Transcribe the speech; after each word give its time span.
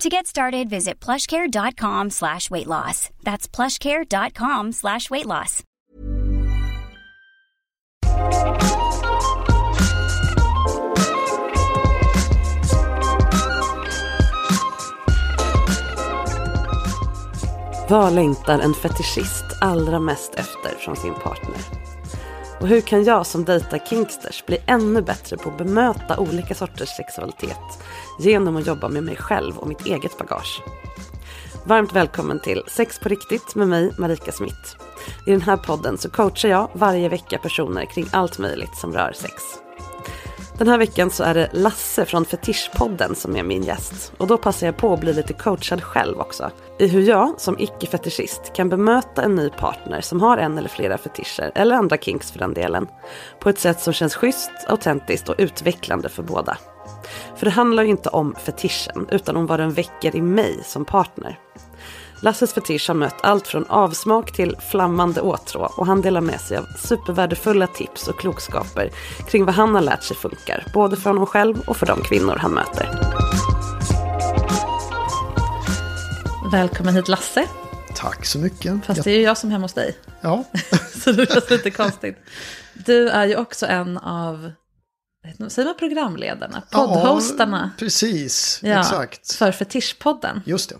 To 0.00 0.10
get 0.10 0.26
started, 0.26 0.68
visit 0.68 1.00
plushcare.com 1.00 2.10
slash 2.10 2.50
weight 2.50 2.66
loss. 2.66 3.08
That's 3.22 3.48
plushcare.com 3.48 4.72
slash 4.72 5.10
weight 5.10 5.26
loss. 5.26 5.62
Vad 17.88 18.12
längtar 18.12 18.58
en 18.58 18.74
fetischist 18.74 19.44
allra 19.60 20.00
mest 20.00 20.34
efter 20.34 20.78
från 20.78 20.96
sin 20.96 21.14
partner? 21.14 21.85
Och 22.60 22.68
hur 22.68 22.80
kan 22.80 23.04
jag 23.04 23.26
som 23.26 23.44
dejtar 23.44 23.78
kinksters 23.78 24.46
bli 24.46 24.58
ännu 24.66 25.02
bättre 25.02 25.36
på 25.36 25.48
att 25.48 25.58
bemöta 25.58 26.18
olika 26.18 26.54
sorters 26.54 26.88
sexualitet 26.88 27.78
genom 28.18 28.56
att 28.56 28.66
jobba 28.66 28.88
med 28.88 29.02
mig 29.02 29.16
själv 29.16 29.58
och 29.58 29.68
mitt 29.68 29.86
eget 29.86 30.18
bagage? 30.18 30.62
Varmt 31.64 31.92
välkommen 31.92 32.40
till 32.40 32.62
Sex 32.68 32.98
på 32.98 33.08
riktigt 33.08 33.54
med 33.54 33.68
mig, 33.68 33.92
Marika 33.98 34.32
Smith. 34.32 34.76
I 35.26 35.30
den 35.30 35.40
här 35.40 35.56
podden 35.56 35.98
så 35.98 36.10
coachar 36.10 36.48
jag 36.48 36.70
varje 36.72 37.08
vecka 37.08 37.38
personer 37.38 37.84
kring 37.84 38.06
allt 38.12 38.38
möjligt 38.38 38.76
som 38.76 38.92
rör 38.92 39.12
sex. 39.12 39.65
Den 40.58 40.68
här 40.68 40.78
veckan 40.78 41.10
så 41.10 41.24
är 41.24 41.34
det 41.34 41.48
Lasse 41.52 42.04
från 42.04 42.24
Fetischpodden 42.24 43.14
som 43.14 43.36
är 43.36 43.42
min 43.42 43.62
gäst. 43.62 44.12
Och 44.18 44.26
då 44.26 44.38
passar 44.38 44.66
jag 44.66 44.76
på 44.76 44.92
att 44.92 45.00
bli 45.00 45.12
lite 45.12 45.32
coachad 45.32 45.82
själv 45.82 46.20
också. 46.20 46.50
I 46.78 46.86
hur 46.86 47.02
jag 47.02 47.40
som 47.40 47.58
icke-fetischist 47.58 48.52
kan 48.54 48.68
bemöta 48.68 49.22
en 49.22 49.34
ny 49.34 49.50
partner 49.50 50.00
som 50.00 50.20
har 50.20 50.38
en 50.38 50.58
eller 50.58 50.68
flera 50.68 50.98
fetischer, 50.98 51.52
eller 51.54 51.76
andra 51.76 51.96
kinks 51.96 52.30
för 52.30 52.38
den 52.38 52.54
delen, 52.54 52.86
på 53.40 53.48
ett 53.48 53.58
sätt 53.58 53.80
som 53.80 53.92
känns 53.92 54.14
schysst, 54.14 54.50
autentiskt 54.68 55.28
och 55.28 55.34
utvecklande 55.38 56.08
för 56.08 56.22
båda. 56.22 56.58
För 57.36 57.46
det 57.46 57.52
handlar 57.52 57.82
ju 57.82 57.90
inte 57.90 58.08
om 58.08 58.34
fetischen, 58.34 59.08
utan 59.10 59.36
om 59.36 59.46
vad 59.46 59.60
den 59.60 59.72
väcker 59.72 60.16
i 60.16 60.22
mig 60.22 60.60
som 60.64 60.84
partner. 60.84 61.38
Lasses 62.20 62.52
fetisch 62.52 62.88
har 62.88 62.94
mött 62.94 63.16
allt 63.22 63.48
från 63.48 63.66
avsmak 63.66 64.32
till 64.32 64.56
flammande 64.70 65.20
åtrå 65.20 65.72
och 65.76 65.86
han 65.86 66.02
delar 66.02 66.20
med 66.20 66.40
sig 66.40 66.56
av 66.56 66.66
supervärdefulla 66.78 67.66
tips 67.66 68.08
och 68.08 68.20
klokskaper 68.20 68.90
kring 69.28 69.44
vad 69.44 69.54
han 69.54 69.74
har 69.74 69.82
lärt 69.82 70.02
sig 70.02 70.16
funkar, 70.16 70.64
både 70.74 70.96
för 70.96 71.10
honom 71.10 71.26
själv 71.26 71.60
och 71.66 71.76
för 71.76 71.86
de 71.86 72.02
kvinnor 72.02 72.36
han 72.36 72.50
möter. 72.52 72.90
Välkommen 76.52 76.94
hit 76.94 77.08
Lasse. 77.08 77.48
Tack 77.94 78.26
så 78.26 78.38
mycket. 78.38 78.84
Fast 78.86 79.04
det 79.04 79.10
är 79.10 79.16
ju 79.16 79.22
jag 79.22 79.38
som 79.38 79.50
är 79.50 79.52
hemma 79.52 79.64
hos 79.64 79.72
dig. 79.72 79.96
Ja. 80.20 80.44
så 81.04 81.12
det 81.12 81.32
känns 81.32 81.50
lite 81.50 81.70
konstigt. 81.70 82.16
Du 82.74 83.08
är 83.08 83.26
ju 83.26 83.36
också 83.36 83.66
en 83.66 83.98
av, 83.98 84.52
säger 85.48 85.66
man 85.66 85.76
programledarna? 85.78 86.62
Poddhostarna. 86.70 87.70
Ja, 87.76 87.78
precis, 87.78 88.60
ja, 88.62 88.80
exakt. 88.80 89.32
För 89.32 89.52
Fetischpodden. 89.52 90.42
Just 90.46 90.70
det. 90.70 90.76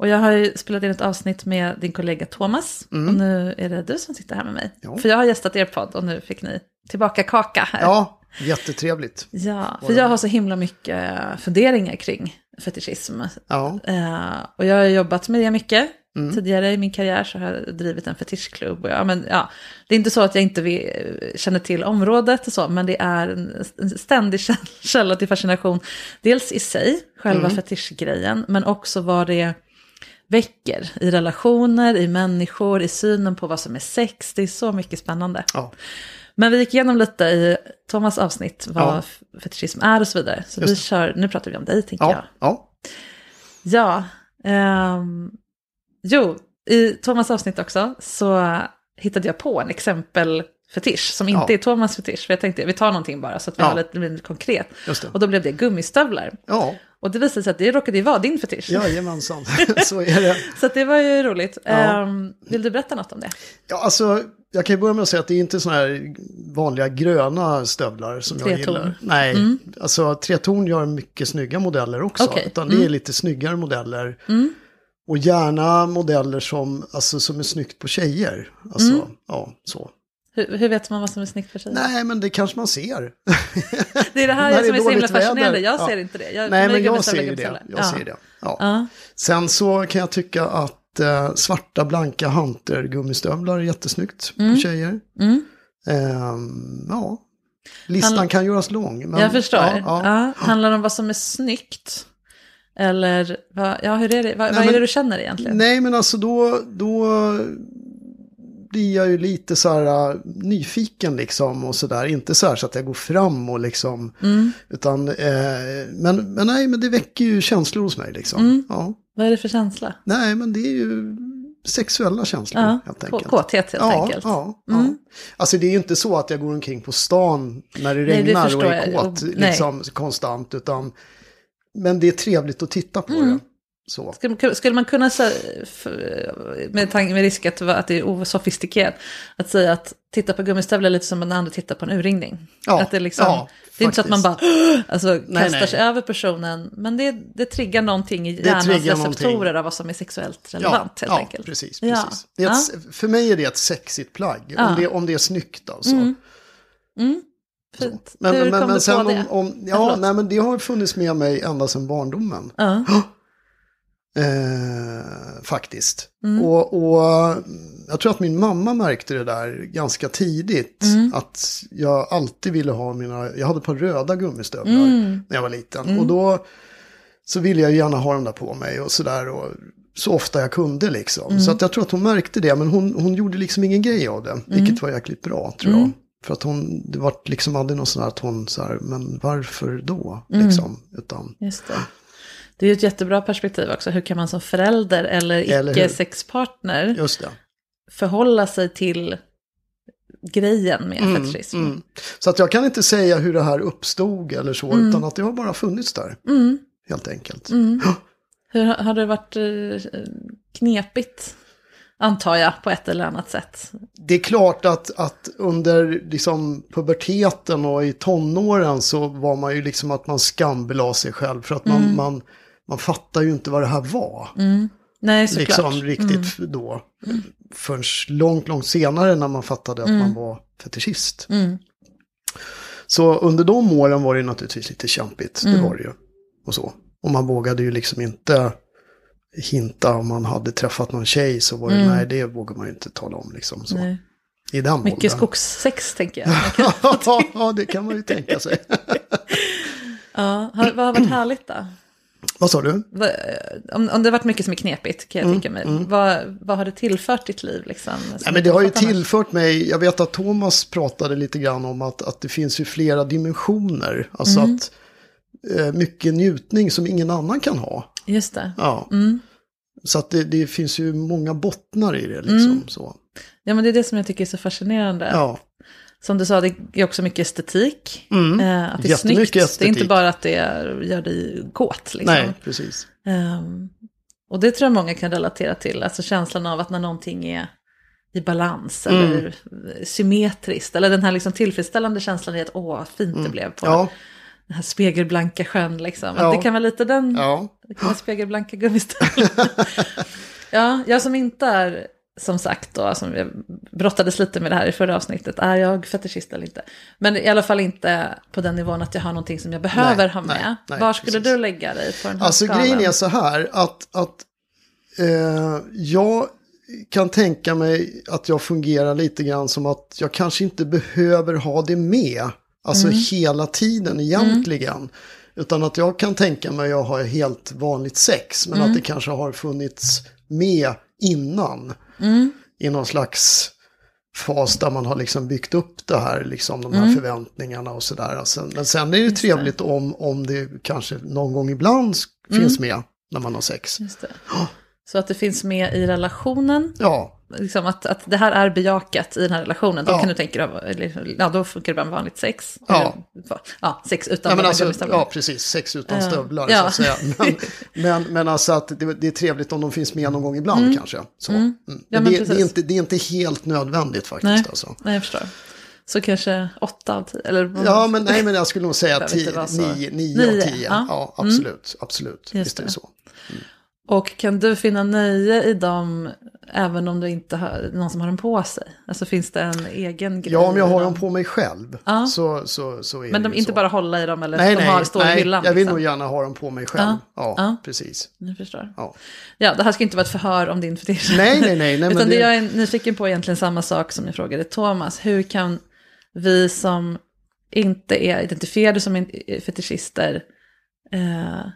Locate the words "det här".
84.26-84.50, 203.32-203.60, 223.62-223.80, 304.52-304.66, 335.86-336.24, 348.04-348.32, 389.54-389.72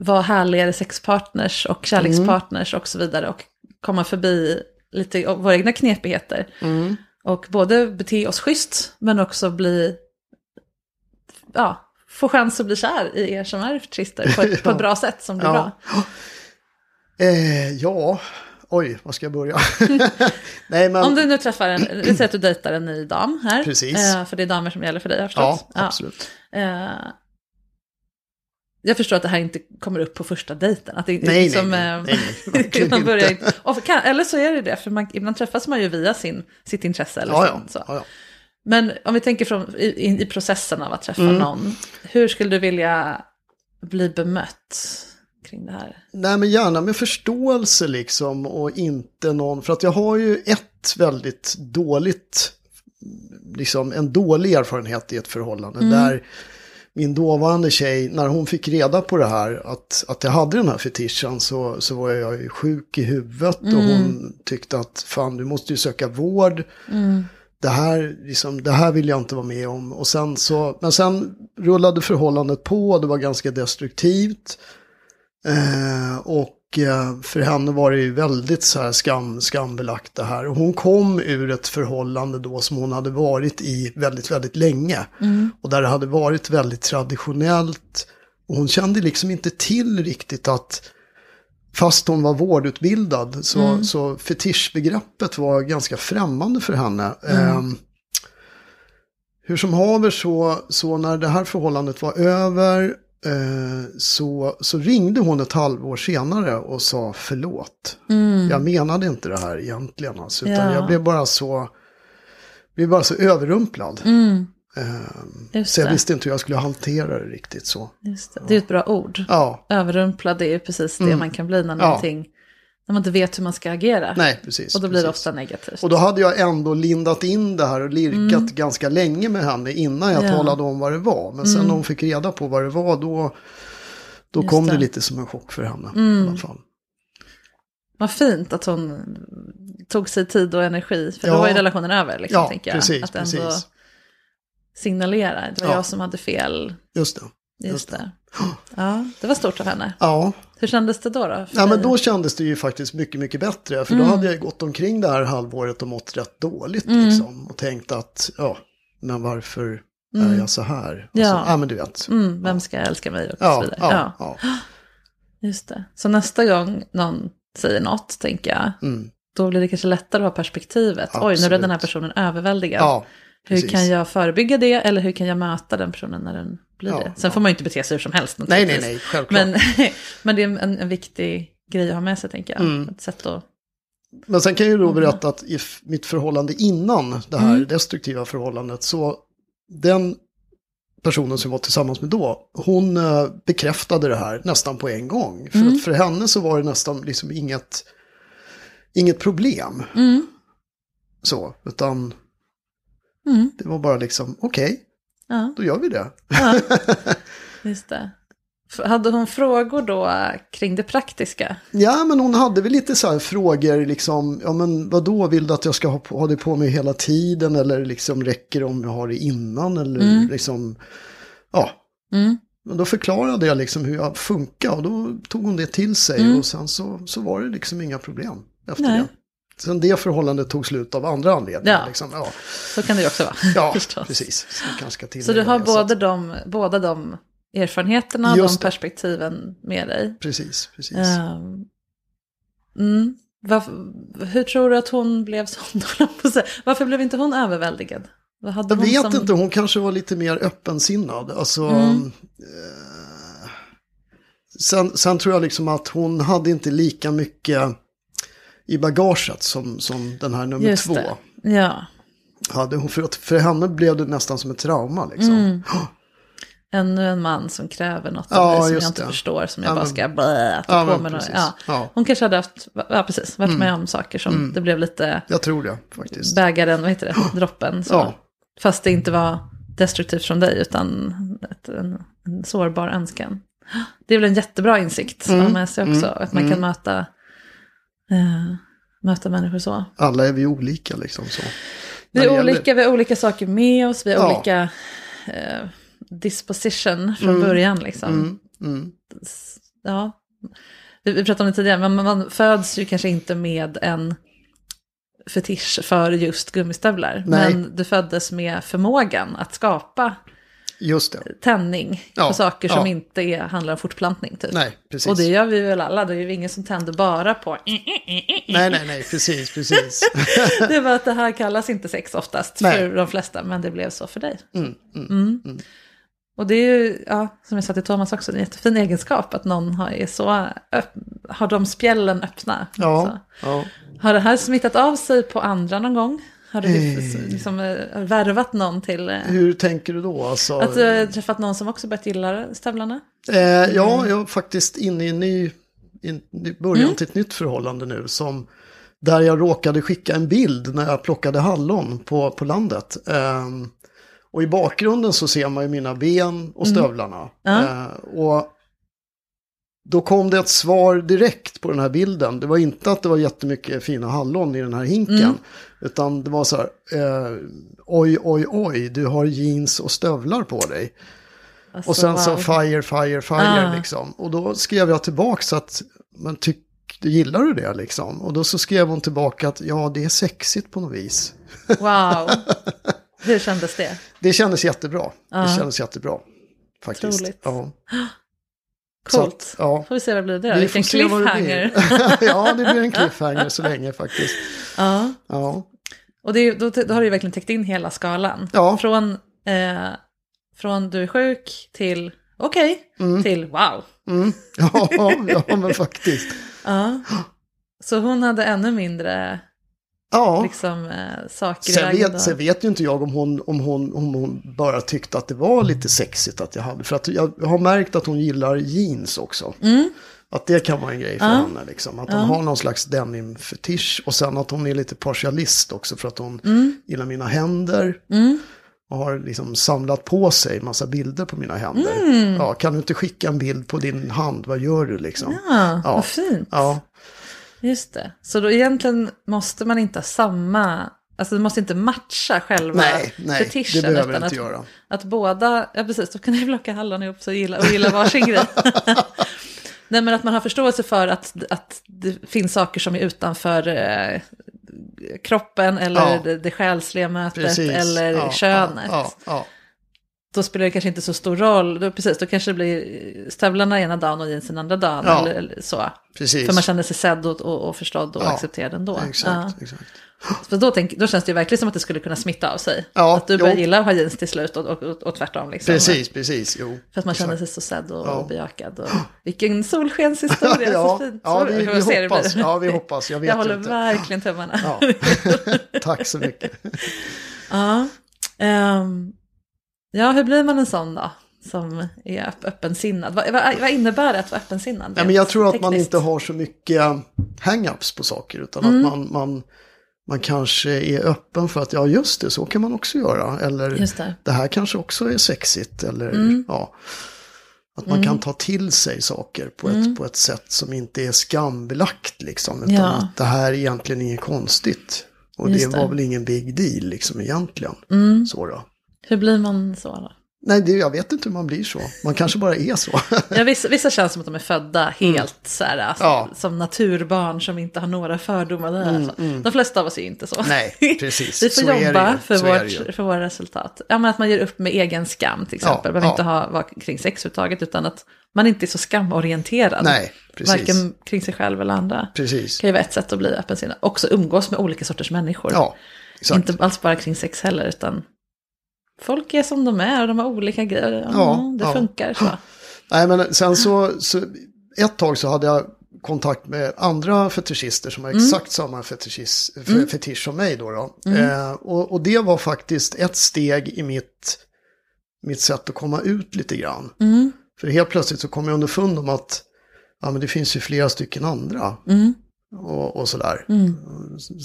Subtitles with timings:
[0.00, 3.44] vara härligare sexpartners och kärlekspartners och så vidare och
[3.80, 6.46] komma förbi lite av våra egna knepigheter.
[6.60, 6.96] Mm.
[7.24, 9.96] Och både bete oss schysst men också bli,
[11.54, 14.78] ja, få chans att bli kär i er som är fetischister på ett, på ett
[14.78, 15.52] bra sätt som blir Ja.
[15.52, 16.02] bra.
[17.18, 18.20] Eh, ja,
[18.68, 19.56] oj, var ska jag börja?
[20.68, 21.04] Nej, men...
[21.04, 23.64] Om du nu träffar en, vi säger att du dejtar en ny dam här.
[23.64, 24.14] Precis.
[24.14, 25.70] Eh, för det är damer som gäller för dig, har jag Ja, förstått.
[25.74, 26.30] absolut.
[26.52, 26.88] Eh,
[28.82, 30.96] jag förstår att det här inte kommer upp på första dejten.
[30.96, 32.02] Att det, är Nej, liksom, nej, eh,
[32.52, 33.44] nej, nej, man börjar inte.
[33.46, 33.54] inte.
[33.62, 36.42] Och kan, eller så är det det, för man, ibland träffas man ju via sin,
[36.64, 37.20] sitt intresse.
[37.20, 37.84] Eller Ja, så.
[37.88, 38.04] ja, ja.
[38.64, 41.34] Men om vi tänker från, i, i- processen av att träffa Mm.
[41.38, 43.24] någon, hur skulle du vilja
[43.82, 45.06] bli bemött
[45.48, 46.04] kring det här?
[46.12, 50.94] Nej, men gärna med förståelse liksom och inte någon, för att jag har ju ett
[50.98, 52.52] väldigt dåligt,
[53.56, 56.22] liksom en dålig erfarenhet i ett förhållande där
[56.94, 60.68] min dåvarande tjej, när hon fick reda på det här, att, att jag hade den
[60.68, 65.36] här fetischen så, så var jag ju sjuk i huvudet och hon tyckte att fan
[65.36, 66.64] du måste ju söka vård.
[67.62, 69.92] Det här, liksom, det här vill jag inte vara med om.
[69.92, 74.58] Och sen så, men sen rullade förhållandet på, det var ganska destruktivt.
[75.46, 76.48] Eh, och
[77.22, 80.46] för henne var det ju väldigt så här skam, skambelagt det här.
[80.46, 85.06] Och hon kom ur ett förhållande då som hon hade varit i väldigt, väldigt länge.
[85.62, 88.06] Och där det hade varit väldigt traditionellt.
[88.48, 90.90] Och hon kände liksom inte till riktigt att
[91.74, 97.14] Fast hon var vårdutbildad så, så fetischbegreppet var ganska främmande för henne.
[97.28, 97.76] Ehm,
[99.42, 102.90] hur som haver så, så när det här förhållandet var över eh,
[103.98, 107.98] så, så ringde hon ett halvår senare och sa förlåt.
[108.50, 110.74] Jag menade inte det här egentligen alltså, utan Ja.
[110.74, 111.68] jag blev bara så,
[112.76, 114.00] blev bara så överrumplad.
[114.04, 114.46] Ehm,
[115.52, 115.92] Just så jag det.
[115.92, 117.90] visste inte hur jag skulle hantera det riktigt så.
[118.00, 118.16] Det.
[118.48, 119.24] det är ett bra ord.
[119.28, 122.00] Ja, Överrumplad är ju precis det man kan bli när Ja.
[122.90, 124.14] När man inte vet hur man ska agera.
[124.16, 124.74] nej precis.
[124.74, 125.20] och då blir det precis.
[125.26, 125.82] ofta negativt.
[125.82, 129.72] Och då hade jag ändå lindat in det här och lirkat ganska länge med henne
[129.72, 130.24] innan jag Mm.
[130.24, 130.34] Ja.
[130.34, 130.46] Mm.
[130.46, 131.32] talade om vad det var.
[131.32, 133.34] Men sen när hon fick reda på vad det var då,
[134.30, 134.70] då Just kom det.
[134.70, 134.74] det.
[134.74, 134.80] Mm.
[134.80, 135.88] lite som en chock för henne.
[135.96, 136.58] I alla fall.
[137.98, 139.00] Vad fint att hon
[139.88, 141.34] tog sig tid och energi, för Ja.
[141.34, 142.18] då var ju relationen över.
[142.18, 142.74] Liksom, Ja, tänker jag.
[142.80, 143.66] precis, Att ändå precis.
[144.76, 145.74] signalera, det var Ja.
[145.74, 146.74] jag som hade fel.
[146.94, 147.68] Just det.
[147.68, 148.10] Just det.
[148.76, 149.92] Ja, det var stort av henne.
[150.00, 151.26] Ja, Hur kändes det då?
[151.26, 153.84] då ja men då kändes det ju faktiskt mycket, mycket bättre.
[153.84, 154.06] För Mm.
[154.06, 157.46] då hade jag gått omkring det här halvåret och mått rätt dåligt liksom.
[157.46, 158.56] Och tänkt att, ja,
[159.00, 159.82] men varför
[160.16, 161.08] är jag så här?
[161.12, 161.24] Och Ja.
[161.44, 162.08] Så, ja, men du vet.
[162.08, 163.76] Mm, vem ska älska mig och så Ja, vidare.
[163.80, 164.48] ja, Ja, ja.
[165.48, 165.84] just det.
[165.94, 169.10] Så nästa gång någon säger något, tänker jag, Mm.
[169.36, 171.10] då blir det kanske lättare att ha perspektivet.
[171.14, 171.60] Oj, nu är Absolut.
[171.60, 172.80] den här personen överväldigad.
[172.82, 173.04] ja
[173.48, 176.90] hur kan jag förebygga det eller hur kan jag möta den personen när den blir
[176.90, 177.12] Ja, det?
[177.16, 179.46] Sen får man ju inte bete sig hur som helst Nej, nej, nej, självklart.
[179.46, 179.60] Men,
[180.22, 182.62] men det är en, en viktig grej att ha med sig, tänker jag.
[182.62, 182.88] Mm.
[182.88, 183.44] Ett sätt att...
[184.26, 184.86] Men sen kan jag ju Mm.
[184.86, 189.16] då berätta att i mitt förhållande innan det här destruktiva förhållandet så
[189.68, 190.16] den
[191.02, 195.08] personen som jag var tillsammans med då, hon eh, bekräftade det här nästan på en
[195.08, 195.48] gång.
[195.50, 195.74] För Mm.
[195.74, 197.84] att för henne så var det nästan liksom inget,
[198.94, 199.82] inget problem.
[199.96, 200.26] Mm.
[201.22, 202.14] Så, utan
[203.26, 203.50] Mm.
[203.58, 204.80] det var bara liksom, okej,
[205.30, 206.06] Ja, då gör vi det.
[206.28, 206.54] ja,
[207.62, 208.10] just det.
[208.84, 210.12] Hade hon frågor då
[210.52, 211.56] kring det praktiska?
[211.70, 215.54] Ja, men hon hade väl lite så här frågor, liksom, ja men vadå, vill du
[215.54, 218.66] att jag ska ha, på, ha det på mig hela tiden eller liksom räcker det
[218.66, 220.76] om jag har det innan eller liksom,
[221.52, 221.70] ja.
[222.12, 222.38] Mm.
[222.64, 226.38] Men då förklarade jag liksom hur jag funkar och då tog hon det till sig
[226.38, 228.98] och sen så, så var det liksom inga problem efter Nej.
[228.98, 229.08] det.
[229.62, 231.78] Sen det förhållandet tog slut av andra anledningar.
[231.80, 231.86] Ja.
[231.86, 232.10] Liksom.
[232.12, 232.32] Ja,
[232.74, 233.34] Så kan det också vara.
[233.54, 233.74] ja
[234.06, 234.46] precis.
[234.88, 237.16] Så, Så du har det, både de, båda de
[237.54, 238.64] erfarenheterna, de Just det.
[238.66, 240.14] perspektiven med dig.
[240.20, 240.96] Precis, precis.
[240.96, 241.64] Ehm,
[242.78, 243.14] mm.
[243.42, 243.72] Varför,
[244.24, 245.82] hur tror du att hon blev sån?
[246.64, 248.08] Varför blev inte hon överväldigad?
[248.40, 249.06] Vad hade Jag hon vet som...
[249.10, 249.20] Mm.
[249.20, 251.30] inte, hon kanske var lite mer öppensinnad.
[251.30, 251.96] Alltså, eh,
[254.60, 257.62] sen, sen tror jag liksom att hon hade inte lika mycket
[258.70, 261.16] i bagaget som, som den här nummer Just två det.
[261.50, 261.86] Ja,
[262.50, 262.76] hade.
[262.76, 265.34] Hon, för, för henne blev det nästan som ett trauma liksom.
[265.34, 265.62] Mm.
[266.72, 269.06] ännu en man som kräver något Ja, av mig som jag inte det.
[269.06, 271.12] förstår, som jag Ja, bara ska blä, ta Ja, på mig.
[271.34, 271.54] Ja.
[271.66, 271.76] Ja.
[271.76, 271.88] Mm.
[271.94, 275.42] Hon kanske hade haft, ja precis, varit med om saker som det blev lite Jag
[275.42, 276.36] tror det faktiskt.
[276.36, 277.84] bägaren, vad heter det, droppen.
[277.84, 277.94] Så.
[277.94, 278.14] Ja.
[278.62, 279.38] Fast det inte var
[279.76, 281.14] destruktivt från dig, utan
[281.50, 283.40] ett, en, en sårbar önskan.
[284.08, 287.06] Det är väl en jättebra insikt att ha med sig också, att man kan möta,
[288.10, 288.54] eh,
[289.02, 289.84] möta människor så.
[289.96, 291.42] Alla är vi olika liksom så.
[292.12, 294.34] Vi är gäller- olika, vi har olika saker med oss, vi har Ja.
[294.36, 294.68] olika
[295.26, 295.68] eh,
[296.10, 298.12] disposition från början liksom.
[298.12, 298.38] Mm,
[298.74, 298.92] mm.
[299.82, 300.12] Ja.
[301.04, 304.14] Vi, vi pratade om det tidigare, men man, man föds ju kanske inte med en
[305.30, 307.24] fetisch för just gummistövlar.
[307.26, 307.54] Nej.
[307.54, 310.14] Men du föddes med förmågan att skapa
[310.80, 311.40] Just det.
[311.40, 312.86] tändning Ja, på saker som ja.
[312.86, 314.36] inte är, handlar om fortplantning.
[314.36, 314.52] Typ.
[314.52, 315.10] Nej, precis.
[315.10, 317.58] Och det gör vi väl alla, det är ju ingen som tänder bara på...
[317.66, 320.10] Nej, nej, nej, precis, precis.
[320.68, 322.78] Det var att det här kallas inte sex oftast Nej.
[322.78, 324.38] för de flesta, men det blev så för dig.
[324.54, 325.42] Mm, mm.
[325.44, 325.58] Mm.
[326.36, 329.44] Och det är ju, ja, som jag sa till Thomas också, en jättefin egenskap att
[329.44, 330.30] någon har, är så
[330.72, 330.92] öpp,
[331.28, 332.66] har de spjällen öppna.
[332.76, 333.46] Ja, Så.
[333.46, 333.64] ja.
[334.00, 336.22] Har det här smittat av sig på andra någon gång?
[336.52, 337.28] Har du Eh.
[337.28, 340.24] liksom, eh, värvat någon till eh, Hur tänker du då?
[340.24, 343.00] Alltså, att du har träffat någon som också börjat gilla stövlarna?
[343.32, 343.38] eh,
[343.74, 345.50] ja, jag är faktiskt inne i en ny,
[346.02, 346.20] in,
[346.58, 346.96] början Mm.
[346.96, 348.02] till ett nytt förhållande nu.
[348.08, 348.46] Som,
[349.00, 352.96] där jag råkade skicka en bild när jag plockade hallon på, på landet.
[353.08, 353.68] Ehm,
[354.32, 357.16] och i bakgrunden så ser man ju mina ben och stövlarna.
[357.16, 357.64] Mm.
[357.64, 357.84] Ja.
[357.84, 358.46] Eh, och
[359.84, 362.40] då kom det ett svar direkt på den här bilden.
[362.40, 365.16] Det var inte att det var jättemycket fina hallon i den här hinken.
[365.18, 365.38] Mm.
[365.80, 367.36] Utan det var så här, eh,
[367.86, 370.92] oj, oj, oj, du har jeans och stövlar på dig.
[371.72, 372.38] Alltså, Och sen så wow.
[372.38, 373.74] fire, fire, fire Ah.
[373.76, 374.10] liksom.
[374.12, 375.82] Och då skrev jag tillbaka så att,
[376.16, 376.58] men tyck,
[377.02, 378.22] gillar du det liksom?
[378.22, 381.34] Och då så skrev hon tillbaka att ja, det är sexigt på något vis.
[381.66, 382.30] Wow.
[383.22, 383.98] Hur kändes det?
[384.20, 385.10] Det kändes jättebra.
[385.30, 385.38] Ja.
[385.38, 386.18] Det kändes jättebra.
[386.84, 387.14] Faktiskt.
[387.14, 387.40] Otroligt.
[387.42, 387.70] Ja.
[389.02, 389.34] Coolt.
[389.34, 389.84] att, ja.
[389.88, 390.54] Får vi se vad det blir det då.
[390.54, 391.72] Vi Vilken det cliffhanger.
[392.20, 394.34] ja, det blir en cliffhanger så länge faktiskt.
[394.76, 395.12] ja.
[395.28, 395.62] Ja,
[396.26, 398.48] Och det då, då har du ju verkligen täckt in hela skalan.
[398.52, 398.76] Ja.
[398.76, 399.12] Från,
[399.46, 399.88] eh,
[400.56, 402.80] från du är sjuk till okej,
[403.22, 403.84] till wow.
[404.08, 404.32] mm.
[404.56, 404.88] ja,
[405.48, 406.34] ja men faktiskt.
[406.64, 407.00] Ja.
[407.84, 409.40] Så hon hade ännu mindre
[410.10, 410.42] Ja.
[410.42, 414.14] liksom, eh, saker Sen vet, sen vet ju inte jag om hon, om, hon, om
[414.14, 416.84] hon bara tyckte att det var lite sexigt att jag hade.
[416.84, 419.54] För att jag har märkt att hon gillar jeans också.
[419.62, 419.90] Mm.
[420.32, 421.32] Att det kan vara en grej för Ja.
[421.32, 421.60] henne.
[421.66, 421.98] Liksom.
[421.98, 424.02] Att hon har någon slags denim-fetisch.
[424.06, 425.96] Och sen att hon är lite partialist också.
[425.96, 426.40] För att hon
[426.86, 427.96] gillar mina händer.
[428.12, 428.38] Mm.
[428.90, 431.92] Och har liksom samlat på sig massa bilder på mina händer.
[432.02, 432.34] Mm.
[432.34, 434.46] Ja, kan du inte skicka en bild på din hand?
[434.46, 435.32] Vad gör du liksom?
[435.48, 435.92] Ja, Ja.
[435.94, 436.48] vad fint.
[436.50, 436.80] Ja,
[437.60, 438.12] Just det.
[438.22, 443.14] Så då egentligen måste man inte ha samma, alltså det måste inte matcha själva nej,
[443.16, 443.82] nej, fetischen.
[443.82, 444.64] det behöver det inte att, göra.
[444.88, 448.26] Att båda, ja precis, då kan ni plocka hallon ihop så gilla, och gilla varsin
[448.26, 448.44] grej.
[449.88, 453.68] Nej men att man har förståelse för att, att det finns saker som är utanför
[453.68, 454.20] eh,
[455.22, 456.20] kroppen eller Ja.
[456.24, 457.70] det, det själsliga mötet precis.
[457.70, 458.90] eller ja, könet.
[459.24, 459.46] Ja,
[460.34, 461.80] Då spelar det kanske inte så stor roll.
[461.80, 465.04] Då, precis, då kanske det blir stövlarna ena dagen och jeansen andra dagen.
[465.06, 465.20] Ja.
[465.20, 465.82] Eller, eller så.
[466.18, 466.46] precis.
[466.46, 469.00] För man känner sig sedd och, och, och förstådd och Ja, accepterad ändå.
[469.08, 469.52] Exakt, Ja.
[469.62, 469.82] exakt.
[470.48, 472.58] För då, tänk, då känns det ju verkligen som att det skulle kunna smitta av
[472.58, 472.84] sig.
[472.92, 473.60] Ja, att du börjar jo.
[473.60, 475.50] gilla att ha jeans till slut och, och, och, och tvärtom.
[475.50, 475.72] Liksom.
[475.74, 476.56] Precis, precis.
[476.60, 476.78] Jo.
[476.94, 477.52] För att man känner exakt.
[477.52, 478.10] sig så sedd och, Ja.
[478.12, 478.78] och bejakad.
[478.78, 478.88] Och,
[479.24, 481.20] vilken solskenshistoria, ja, så fint.
[481.24, 482.36] ja, vi, vi det hoppas.
[482.36, 483.10] Ja, vi hoppas.
[483.10, 483.68] Jag vet Jag håller inte.
[483.68, 484.60] verkligen tummarna.
[484.64, 484.80] Ja.
[485.82, 486.52] Tack så mycket.
[487.50, 487.88] Ja.
[488.38, 489.12] Ehm,
[489.90, 491.10] ja, hur blir man en sån då?
[491.50, 493.14] Som är öpp- öppensinnad.
[493.14, 494.92] Vad, vad, vad innebär det att vara öppensinnad?
[494.96, 495.86] Ja, men jag tror att man tekniskt?
[495.88, 496.82] inte har så mycket
[497.40, 498.38] hang-ups på saker.
[498.38, 498.84] Utan Mm.
[498.86, 499.42] att man, man,
[500.08, 503.40] man kanske är öppen för att ja, just det, så kan man också göra.
[503.40, 504.00] Eller det.
[504.00, 504.12] Mm.
[504.22, 505.82] det här kanske också är sexigt.
[505.82, 506.74] Eller ja.
[507.76, 511.12] Att man kan ta till sig saker på ett, på ett sätt som inte är
[511.12, 512.22] skambelagt.
[512.22, 512.82] Liksom, utan Mm.
[512.82, 512.88] Ja.
[512.92, 515.04] att det här är egentligen inget konstigt.
[515.38, 515.64] Och det det.
[515.64, 515.80] Mm.
[515.80, 517.74] var väl ingen big deal liksom egentligen.
[518.26, 518.64] Så då.
[519.08, 520.12] Hur blir man så då?
[520.46, 521.80] Nej, det, jag vet inte hur man blir så.
[522.04, 523.00] Man kanske bara är så.
[523.28, 526.12] Ja, vissa, vissa känns som att de är födda helt så här, alltså, Mm.
[526.14, 526.22] Ja.
[526.22, 528.72] Mm, som naturbarn som inte har några fördomar.
[528.72, 529.14] Där, alltså.
[529.42, 530.42] De flesta av oss är ju inte så.
[530.48, 531.42] Nej, precis.
[531.42, 533.80] Vi får Så jobba för, vårt, för våra resultat.
[533.88, 535.80] Ja, men att man ger upp med egen skam till exempel.
[535.84, 536.10] Ja, Behöver ja.
[536.10, 539.84] inte ha, vara kring sex överhuvudtaget, utan att man inte är så skamorienterad.
[539.84, 540.58] Nej, precis.
[540.58, 542.08] Varken kring sig själv eller andra.
[542.14, 542.56] Precis.
[542.56, 543.76] Det kan ju vara ett sätt att bli öppensinnad.
[543.80, 545.50] Också umgås med olika sorters människor.
[545.54, 545.76] Ja,
[546.20, 546.48] exakt.
[546.50, 548.02] Inte alls bara kring sex heller, utan
[549.00, 551.10] folk är som de är och de har olika grejer.
[551.12, 551.72] Ja, det ja.
[551.72, 552.24] funkar så.
[552.90, 554.18] Nej, men sen så, så,
[554.78, 555.66] ett tag så hade jag
[556.02, 558.24] kontakt med andra fetischister som har Mm.
[558.24, 558.92] exakt samma f-
[559.90, 560.70] fetisch som mig då.
[560.70, 561.10] då.
[561.10, 564.38] Eh, och, och det var faktiskt ett steg i mitt,
[565.22, 566.90] mitt sätt att komma ut lite grann.
[567.00, 567.32] Mm.
[567.60, 569.42] För helt plötsligt så kom jag underfund om att
[570.02, 571.76] ja, men det finns ju flera stycken andra.
[572.52, 572.64] Mm.
[572.64, 573.44] Och, och sådär.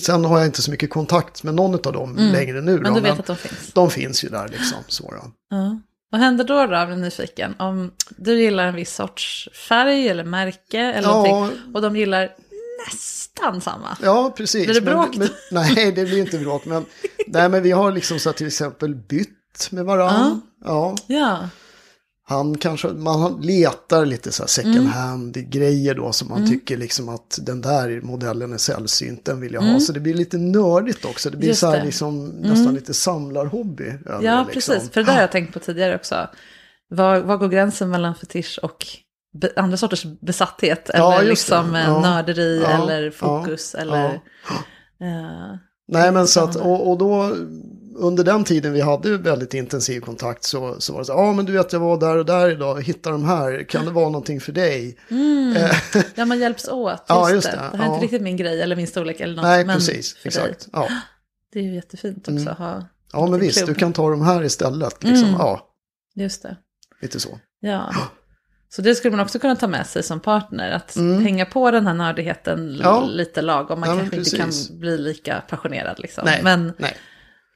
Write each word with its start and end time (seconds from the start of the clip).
Sen 0.05 0.25
har 0.25 0.37
jag 0.37 0.45
inte 0.47 0.61
så 0.61 0.71
mycket 0.71 0.89
kontakt 0.89 1.43
med 1.43 1.55
någon 1.55 1.73
av 1.73 1.93
dem 1.93 2.15
längre 2.15 2.61
nu. 2.61 2.71
Mm. 2.71 2.83
Men 2.83 2.93
du 2.93 2.99
vet 3.01 3.19
att 3.19 3.25
de 3.25 3.35
finns. 3.35 3.73
de 3.73 3.89
finns 3.89 4.23
ju 4.23 4.29
där 4.29 4.47
liksom. 4.47 4.77
Så. 4.87 5.13
Ja. 5.49 5.79
Vad 6.09 6.21
händer 6.21 6.43
då 6.43 6.53
då, 6.67 6.85
blir 6.85 6.95
nyfiken? 6.95 7.55
Om 7.59 7.91
du 8.17 8.41
gillar 8.41 8.65
en 8.67 8.75
viss 8.75 8.95
sorts 8.95 9.49
färg 9.69 10.07
eller 10.07 10.23
märke 10.23 10.79
eller 10.79 11.09
Ja. 11.09 11.23
någonting, 11.23 11.59
och 11.73 11.81
de 11.81 11.95
gillar 11.95 12.29
nästan 12.87 13.61
samma. 13.61 13.97
Ja, 14.01 14.33
precis. 14.37 14.65
Blir 14.65 14.75
det 14.75 14.81
Men- 14.81 14.93
bråk 14.93 15.15
Men, 15.17 15.29
nej, 15.51 15.91
det 15.91 16.05
blir 16.05 16.17
inte 16.19 16.37
bråk. 16.37 16.65
Men, 16.65 16.85
nej, 17.27 17.49
men 17.49 17.63
vi 17.63 17.71
har 17.71 17.91
liksom 17.91 18.19
så 18.19 18.33
till 18.33 18.47
exempel 18.47 18.95
bytt 18.95 19.67
med 19.71 19.85
varandra. 19.85 20.39
Ja. 20.65 20.95
Ja, 21.07 21.49
han 22.27 22.57
kanske, 22.57 22.87
man 22.87 23.41
letar 23.41 24.05
lite 24.05 24.31
så 24.31 24.43
här 24.43 24.47
second 24.47 24.75
Mm. 24.75 24.87
hand 24.87 25.33
grejer 25.49 25.95
då 25.95 26.11
som 26.11 26.27
man 26.29 26.49
tycker 26.49 26.77
liksom 26.77 27.09
att 27.09 27.39
den 27.41 27.61
där 27.61 28.01
modellen 28.01 28.53
är 28.53 28.57
sällsynt, 28.57 29.25
den 29.25 29.41
vill 29.41 29.53
jag 29.53 29.61
ha. 29.61 29.79
Så 29.79 29.93
det 29.93 29.99
blir 29.99 30.13
lite 30.13 30.37
nördigt 30.37 31.05
också, 31.05 31.29
det 31.29 31.37
blir 31.37 31.45
Mm. 31.47 31.49
Just 31.51 31.59
så 31.59 31.67
här 31.71 31.79
det. 31.79 31.85
liksom, 31.85 32.25
nästan 32.27 32.73
lite 32.73 32.93
samlarhobby. 32.93 33.93
Ja, 34.05 34.11
det, 34.17 34.53
liksom. 34.53 34.73
precis. 34.73 34.89
För 34.91 35.01
det 35.01 35.05
där 35.05 35.13
har 35.13 35.21
jag 35.21 35.31
tänkt 35.31 35.53
på 35.53 35.59
tidigare 35.59 35.95
också. 35.95 36.27
Var, 36.89 37.19
var 37.19 37.37
går 37.37 37.47
gränsen 37.47 37.89
mellan 37.89 38.15
fetisch 38.15 38.59
och 38.63 38.85
be, 39.41 39.49
andra 39.55 39.77
sorters 39.77 40.05
besatthet? 40.21 40.89
Ja, 40.93 41.13
eller 41.13 41.23
det. 41.23 41.29
liksom 41.29 41.75
eh, 41.75 41.81
Ja. 41.83 42.01
nörderi 42.01 42.61
Ja. 42.63 42.83
eller 42.83 43.11
fokus 43.11 43.71
Ja. 43.77 43.81
eller... 43.81 44.05
Eh, 45.01 45.55
Nej, 45.87 46.11
men 46.11 46.27
så 46.27 46.43
att, 46.43 46.55
och, 46.55 46.89
och 46.91 46.97
då 46.97 47.35
under 47.97 48.23
den 48.23 48.43
tiden 48.43 48.73
vi 48.73 48.81
hade 48.81 49.17
väldigt 49.17 49.53
intensiv 49.53 49.99
kontakt 50.01 50.43
så, 50.43 50.75
så 50.81 50.93
var 50.93 50.99
det 50.99 51.05
så 51.05 51.11
ja 51.11 51.15
ah, 51.17 51.33
men 51.33 51.45
du 51.45 51.51
vet 51.53 51.73
jag 51.73 51.79
var 51.79 51.97
där 51.99 52.17
och 52.17 52.25
där 52.25 52.49
idag, 52.51 52.81
hitta 52.83 53.11
de 53.11 53.25
här, 53.25 53.63
kan 53.69 53.85
det 53.85 53.91
vara 53.91 54.05
någonting 54.09 54.41
för 54.41 54.51
dig? 54.51 54.97
Eh, 55.55 55.71
ja, 56.15 56.25
man 56.25 56.39
hjälps 56.39 56.67
åt. 56.67 56.91
Just, 56.91 57.03
Ja, 57.09 57.29
just 57.31 57.51
det. 57.51 57.57
det. 57.71 57.77
Här 57.77 57.83
är 57.83 57.87
Ja. 57.87 57.93
inte 57.93 58.03
riktigt 58.05 58.21
min 58.21 58.37
grej 58.37 58.61
eller 58.61 58.75
min 58.75 58.87
storlek 58.87 59.19
eller 59.19 59.35
något. 59.35 59.43
Nej, 59.43 59.65
men 59.65 59.75
precis, 59.75 60.15
exakt. 60.23 60.67
Ja. 60.73 60.87
Det 61.53 61.59
är 61.59 61.63
ju 61.63 61.75
jättefint 61.75 62.27
också 62.27 62.49
att 62.49 62.57
ha. 62.57 62.87
ja, 63.13 63.27
men 63.27 63.39
visst, 63.39 63.57
klubb. 63.57 63.69
du 63.69 63.75
kan 63.75 63.93
ta 63.93 64.09
de 64.09 64.21
här 64.21 64.43
istället. 64.43 65.03
Liksom. 65.03 65.27
Mm. 65.27 65.39
Ja, 65.39 65.67
Just 66.15 66.43
det. 66.43 66.57
lite 67.01 67.19
så. 67.19 67.39
Ja. 67.59 67.95
Så 68.69 68.81
det 68.81 68.95
skulle 68.95 69.11
man 69.11 69.25
också 69.25 69.39
kunna 69.39 69.55
ta 69.55 69.67
med 69.67 69.87
sig 69.87 70.03
som 70.03 70.19
partner. 70.19 70.71
Att 70.71 70.95
hänga 71.23 71.45
på 71.45 71.71
den 71.71 71.87
här 71.87 71.93
nördigheten 71.93 72.59
Mm. 72.59 72.81
Ja. 72.83 73.05
lite 73.05 73.41
lagom. 73.41 73.79
Man 73.79 73.89
Ja, 73.89 73.95
kanske 73.97 74.15
inte 74.17 74.37
kan 74.37 74.51
bli 74.79 74.97
lika 74.97 75.41
passionerad 75.49 75.99
liksom. 75.99 76.23
Nej, 76.25 76.39
Men, 76.43 76.73
nej. 76.77 76.97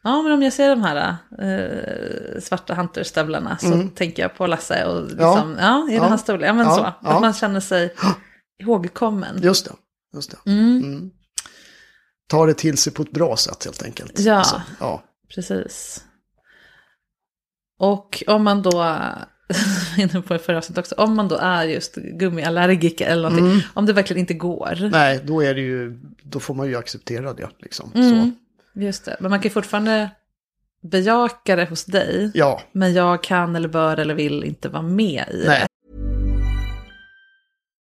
Ja, 0.04 0.22
men 0.22 0.32
om 0.32 0.42
jag 0.44 0.54
ser 0.54 0.70
de 0.70 0.82
här 0.84 1.16
eh, 1.40 2.42
svarta 2.42 2.74
hunterstövlarna 2.76 3.58
så 3.58 3.88
tänker 3.96 4.22
jag 4.22 4.36
på 4.36 4.48
Lasse. 4.48 4.86
Och 4.86 5.04
liksom, 5.04 5.56
ja. 5.60 5.78
i 5.78 5.82
Mm. 5.82 5.94
Ja. 5.96 6.02
den 6.02 6.10
här 6.12 6.18
storleken. 6.18 6.48
Ja, 6.48 6.54
men 6.54 6.66
Ja, 6.66 6.76
så. 6.76 6.82
ja. 7.08 7.16
Att 7.16 7.22
man 7.22 7.34
känner 7.34 7.60
sig 7.60 7.94
ihågkommen. 8.64 9.40
Just 9.42 9.66
det. 9.66 9.72
Just 10.14 10.32
det. 10.32 10.52
Mm. 10.52 11.12
Ta 12.28 12.46
det 12.46 12.54
till 12.54 12.78
sig 12.78 12.94
på 12.94 13.02
ett 13.02 13.12
bra 13.12 13.38
sätt 13.38 13.66
helt 13.66 13.84
enkelt. 13.84 14.20
Ja. 14.20 14.34
Alltså, 14.36 14.62
ja. 14.80 15.04
Precis. 15.36 16.04
Och 17.80 18.24
om 18.28 18.44
man 18.44 18.62
då, 18.62 18.72
inne 19.98 20.22
på 20.22 20.34
det 20.34 20.40
förra 20.40 20.58
avsnittet 20.58 20.78
också, 20.86 20.96
om 20.96 21.16
man 21.16 21.28
då 21.28 21.36
är 21.36 21.64
just 21.64 21.96
gummiallergiker 21.96 23.08
eller 23.08 23.22
någonting, 23.30 23.46
Mm. 23.52 23.60
om 23.74 23.86
det 23.86 23.94
verkligen 23.94 24.20
inte 24.20 24.34
går. 24.34 24.90
Nej, 24.92 25.22
då 25.26 25.44
är 25.44 25.56
det 25.56 25.62
ju, 25.62 26.00
då 26.24 26.40
får 26.40 26.54
man 26.54 26.68
ju 26.68 26.76
acceptera 26.76 27.34
det 27.34 27.50
liksom. 27.60 27.92
Så. 27.94 28.32
Just 28.76 29.06
det, 29.06 29.18
men 29.20 29.32
man 29.32 29.40
kan 29.40 29.52
fortfarande 29.52 30.10
bejaka 30.82 31.56
det 31.56 31.66
hos 31.70 31.86
dig, 31.86 32.32
Ja, 32.34 32.62
men 32.72 32.94
jag 32.94 33.24
kan 33.24 33.56
eller 33.56 33.68
bör 33.68 33.98
eller 33.98 34.14
vill 34.14 34.44
inte 34.44 34.70
vara 34.70 34.82
med 34.84 35.26
i 35.32 35.46
nej. 35.48 35.60
det. 35.60 35.68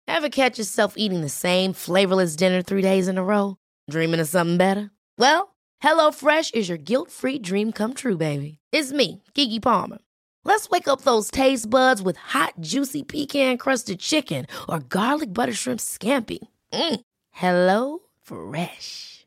Ever 0.09 0.29
catch 0.29 0.59
yourself 0.59 0.95
eating 0.97 1.21
the 1.23 1.29
same 1.29 1.75
flavorless 1.75 2.37
dinner 2.37 2.63
three 2.63 2.83
days 2.83 3.09
in 3.09 3.19
a 3.19 3.23
row? 3.25 3.57
Dreaming 3.91 4.21
of 4.21 4.29
something 4.29 4.57
better? 4.57 4.91
Well, 5.19 5.49
HelloFresh 5.83 6.55
is 6.55 6.69
your 6.69 6.79
guilt 6.79 7.11
free 7.11 7.39
dream 7.39 7.73
come 7.73 7.93
true, 7.95 8.17
baby. 8.17 8.59
It's 8.73 8.93
me, 8.93 9.23
Gigi 9.35 9.61
Palmer. 9.61 9.99
Let's 10.45 10.71
wake 10.71 10.87
up 10.89 11.01
those 11.03 11.31
taste 11.31 11.69
buds 11.69 12.03
with 12.03 12.17
hot, 12.17 12.53
juicy 12.61 13.03
pecan 13.03 13.59
crusted 13.59 13.99
chicken 13.99 14.47
or 14.69 14.79
garlic 14.79 15.33
butter 15.35 15.53
shrimp 15.53 15.81
scampi. 15.81 16.39
Mm. 16.73 17.01
Hello 17.33 17.99
Fresh. 18.23 19.27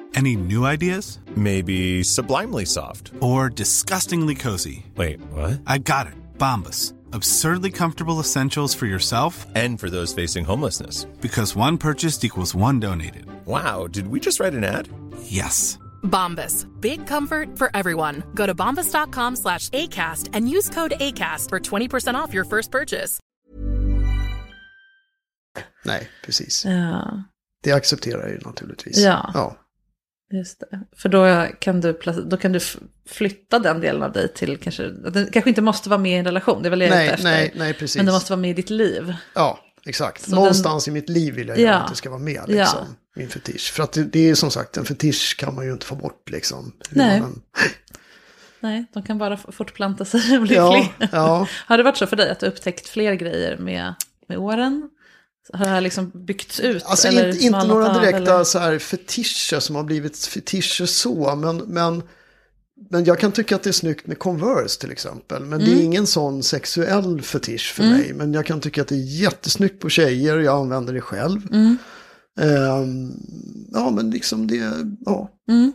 Any 0.13 0.35
new 0.35 0.65
ideas? 0.65 1.19
Maybe 1.35 2.03
sublimely 2.03 2.65
soft. 2.65 3.11
Or 3.21 3.49
disgustingly 3.49 4.35
cozy? 4.35 4.85
Wait, 4.97 5.19
what? 5.31 5.61
I 5.65 5.77
got 5.77 6.07
it. 6.07 6.13
Bombus. 6.37 6.93
Absurdly 7.13 7.71
comfortable 7.71 8.19
essentials 8.19 8.73
for 8.75 8.85
yourself 8.87 9.45
And 9.55 9.79
for 9.79 9.89
those 9.89 10.13
facing 10.13 10.45
homelessness. 10.45 11.05
because 11.21 11.55
one 11.55 11.77
purchased 11.77 12.23
equals 12.23 12.55
one 12.55 12.79
donated. 12.79 13.25
Wow, 13.45 13.87
did 13.87 14.07
we 14.07 14.19
just 14.19 14.39
write 14.39 14.53
an 14.53 14.63
ad? 14.63 14.87
Yes. 15.23 15.77
Bombas. 16.03 16.65
Big 16.81 17.05
comfort 17.07 17.57
for 17.57 17.69
everyone. 17.73 18.23
Go 18.33 18.45
to 18.45 18.55
bombas.com 18.55 19.35
slash 19.35 19.69
ACAST 19.69 20.29
and 20.33 20.49
use 20.49 20.69
code 20.69 20.93
ACAST 20.99 21.49
for 21.49 21.59
20% 21.59 22.15
off 22.15 22.33
your 22.33 22.45
first 22.45 22.71
purchase. 22.71 23.19
Nej, 25.85 26.07
precis. 26.23 26.65
Ja, 26.65 27.23
Det 27.63 27.71
accepterar 27.71 28.21
jag 28.21 28.29
ju 28.31 28.39
naturligtvis. 28.45 28.97
Ja. 28.97 29.31
ja. 29.33 29.57
Just 30.31 30.59
det. 30.59 30.79
För 30.97 31.09
då 31.09 31.47
kan, 31.59 31.81
du, 31.81 31.99
då 32.25 32.37
kan 32.37 32.51
du 32.51 32.59
flytta 33.09 33.59
den 33.59 33.81
delen 33.81 34.03
av 34.03 34.11
dig 34.11 34.33
till 34.33 34.57
kanske, 34.57 34.87
den 34.87 35.27
kanske 35.31 35.49
inte 35.49 35.61
måste 35.61 35.89
vara 35.89 35.99
med 35.99 36.11
i 36.11 36.15
en 36.15 36.25
relation, 36.25 36.61
det 36.63 36.67
är 36.67 36.69
väl 36.69 36.79
det 36.79 36.89
Nej, 36.89 37.07
efter. 37.07 37.23
nej, 37.23 37.53
nej, 37.55 37.73
precis. 37.73 37.97
Men 37.97 38.05
det 38.05 38.11
måste 38.11 38.31
vara 38.31 38.41
med 38.41 38.49
i 38.49 38.53
ditt 38.53 38.69
liv. 38.69 39.15
Ja, 39.35 39.59
exakt. 39.85 40.21
Så 40.29 40.35
Någonstans 40.35 40.87
i 40.87 40.91
mitt 40.91 41.09
liv 41.09 41.33
vill 41.33 41.47
jag 41.47 41.59
Ja. 41.59 41.73
att 41.73 41.89
det 41.89 41.95
ska 41.95 42.09
vara 42.09 42.19
med, 42.19 42.41
liksom. 42.47 42.79
Ja. 42.79 42.95
Min 43.15 43.29
fetisch. 43.29 43.71
För 43.73 43.83
att 43.83 43.91
det, 43.91 44.03
det 44.03 44.29
är 44.29 44.35
som 44.35 44.51
sagt, 44.51 44.77
en 44.77 44.85
fetisch 44.85 45.35
kan 45.39 45.55
man 45.55 45.65
ju 45.65 45.71
inte 45.71 45.85
få 45.85 45.95
bort, 45.95 46.29
liksom. 46.29 46.71
Nej. 46.89 47.19
man 47.21 47.41
Nej, 48.59 48.85
de 48.93 49.03
kan 49.03 49.17
bara 49.17 49.37
fortplanta 49.37 50.05
sig 50.05 50.37
och 50.37 50.43
bli 50.43 50.55
Ja, 50.55 50.89
fler. 50.97 51.09
ja. 51.11 51.47
Har 51.65 51.77
det 51.77 51.83
varit 51.83 51.97
så 51.97 52.07
för 52.07 52.15
dig 52.15 52.29
att 52.29 52.39
du 52.39 52.45
upptäckt 52.47 52.87
fler 52.89 53.13
grejer 53.13 53.57
med, 53.57 53.93
med 54.27 54.37
åren? 54.37 54.89
Har 55.53 55.65
det 55.65 55.71
här 55.71 55.81
liksom 55.81 56.11
byggts 56.13 56.59
ut? 56.59 56.83
Alltså 56.85 57.07
eller 57.07 57.27
inte, 57.27 57.43
inte 57.45 57.67
några 57.67 57.99
direkta 57.99 58.33
eller? 58.35 58.43
så 58.43 58.59
här 58.59 58.79
fetischer 58.79 59.59
som 59.59 59.75
har 59.75 59.83
blivit 59.83 60.17
fetischer 60.17 60.85
så, 60.85 61.35
men, 61.35 61.57
men, 61.57 62.03
men 62.89 63.03
jag 63.05 63.19
kan 63.19 63.31
tycka 63.31 63.55
att 63.55 63.63
det 63.63 63.69
är 63.69 63.71
snyggt 63.71 64.07
med 64.07 64.19
Converse 64.19 64.79
till 64.79 64.91
exempel. 64.91 65.45
Men 65.45 65.61
Mm. 65.61 65.65
det 65.75 65.81
är 65.81 65.85
ingen 65.85 66.07
sån 66.07 66.43
sexuell 66.43 67.21
fetisch 67.21 67.73
för 67.75 67.83
mig. 67.83 68.13
Men 68.13 68.33
jag 68.33 68.45
kan 68.45 68.61
tycka 68.61 68.81
att 68.81 68.87
det 68.87 68.95
är 68.95 69.21
jättesnyggt 69.21 69.79
på 69.79 69.89
tjejer 69.89 70.37
jag 70.39 70.61
använder 70.61 70.93
det 70.93 71.01
själv. 71.01 71.41
Mm. 71.51 71.77
Ehm, 72.39 73.11
ja, 73.71 73.89
men 73.89 74.09
liksom 74.09 74.47
det, 74.47 74.73
ja. 75.05 75.29
Mm. 75.49 75.71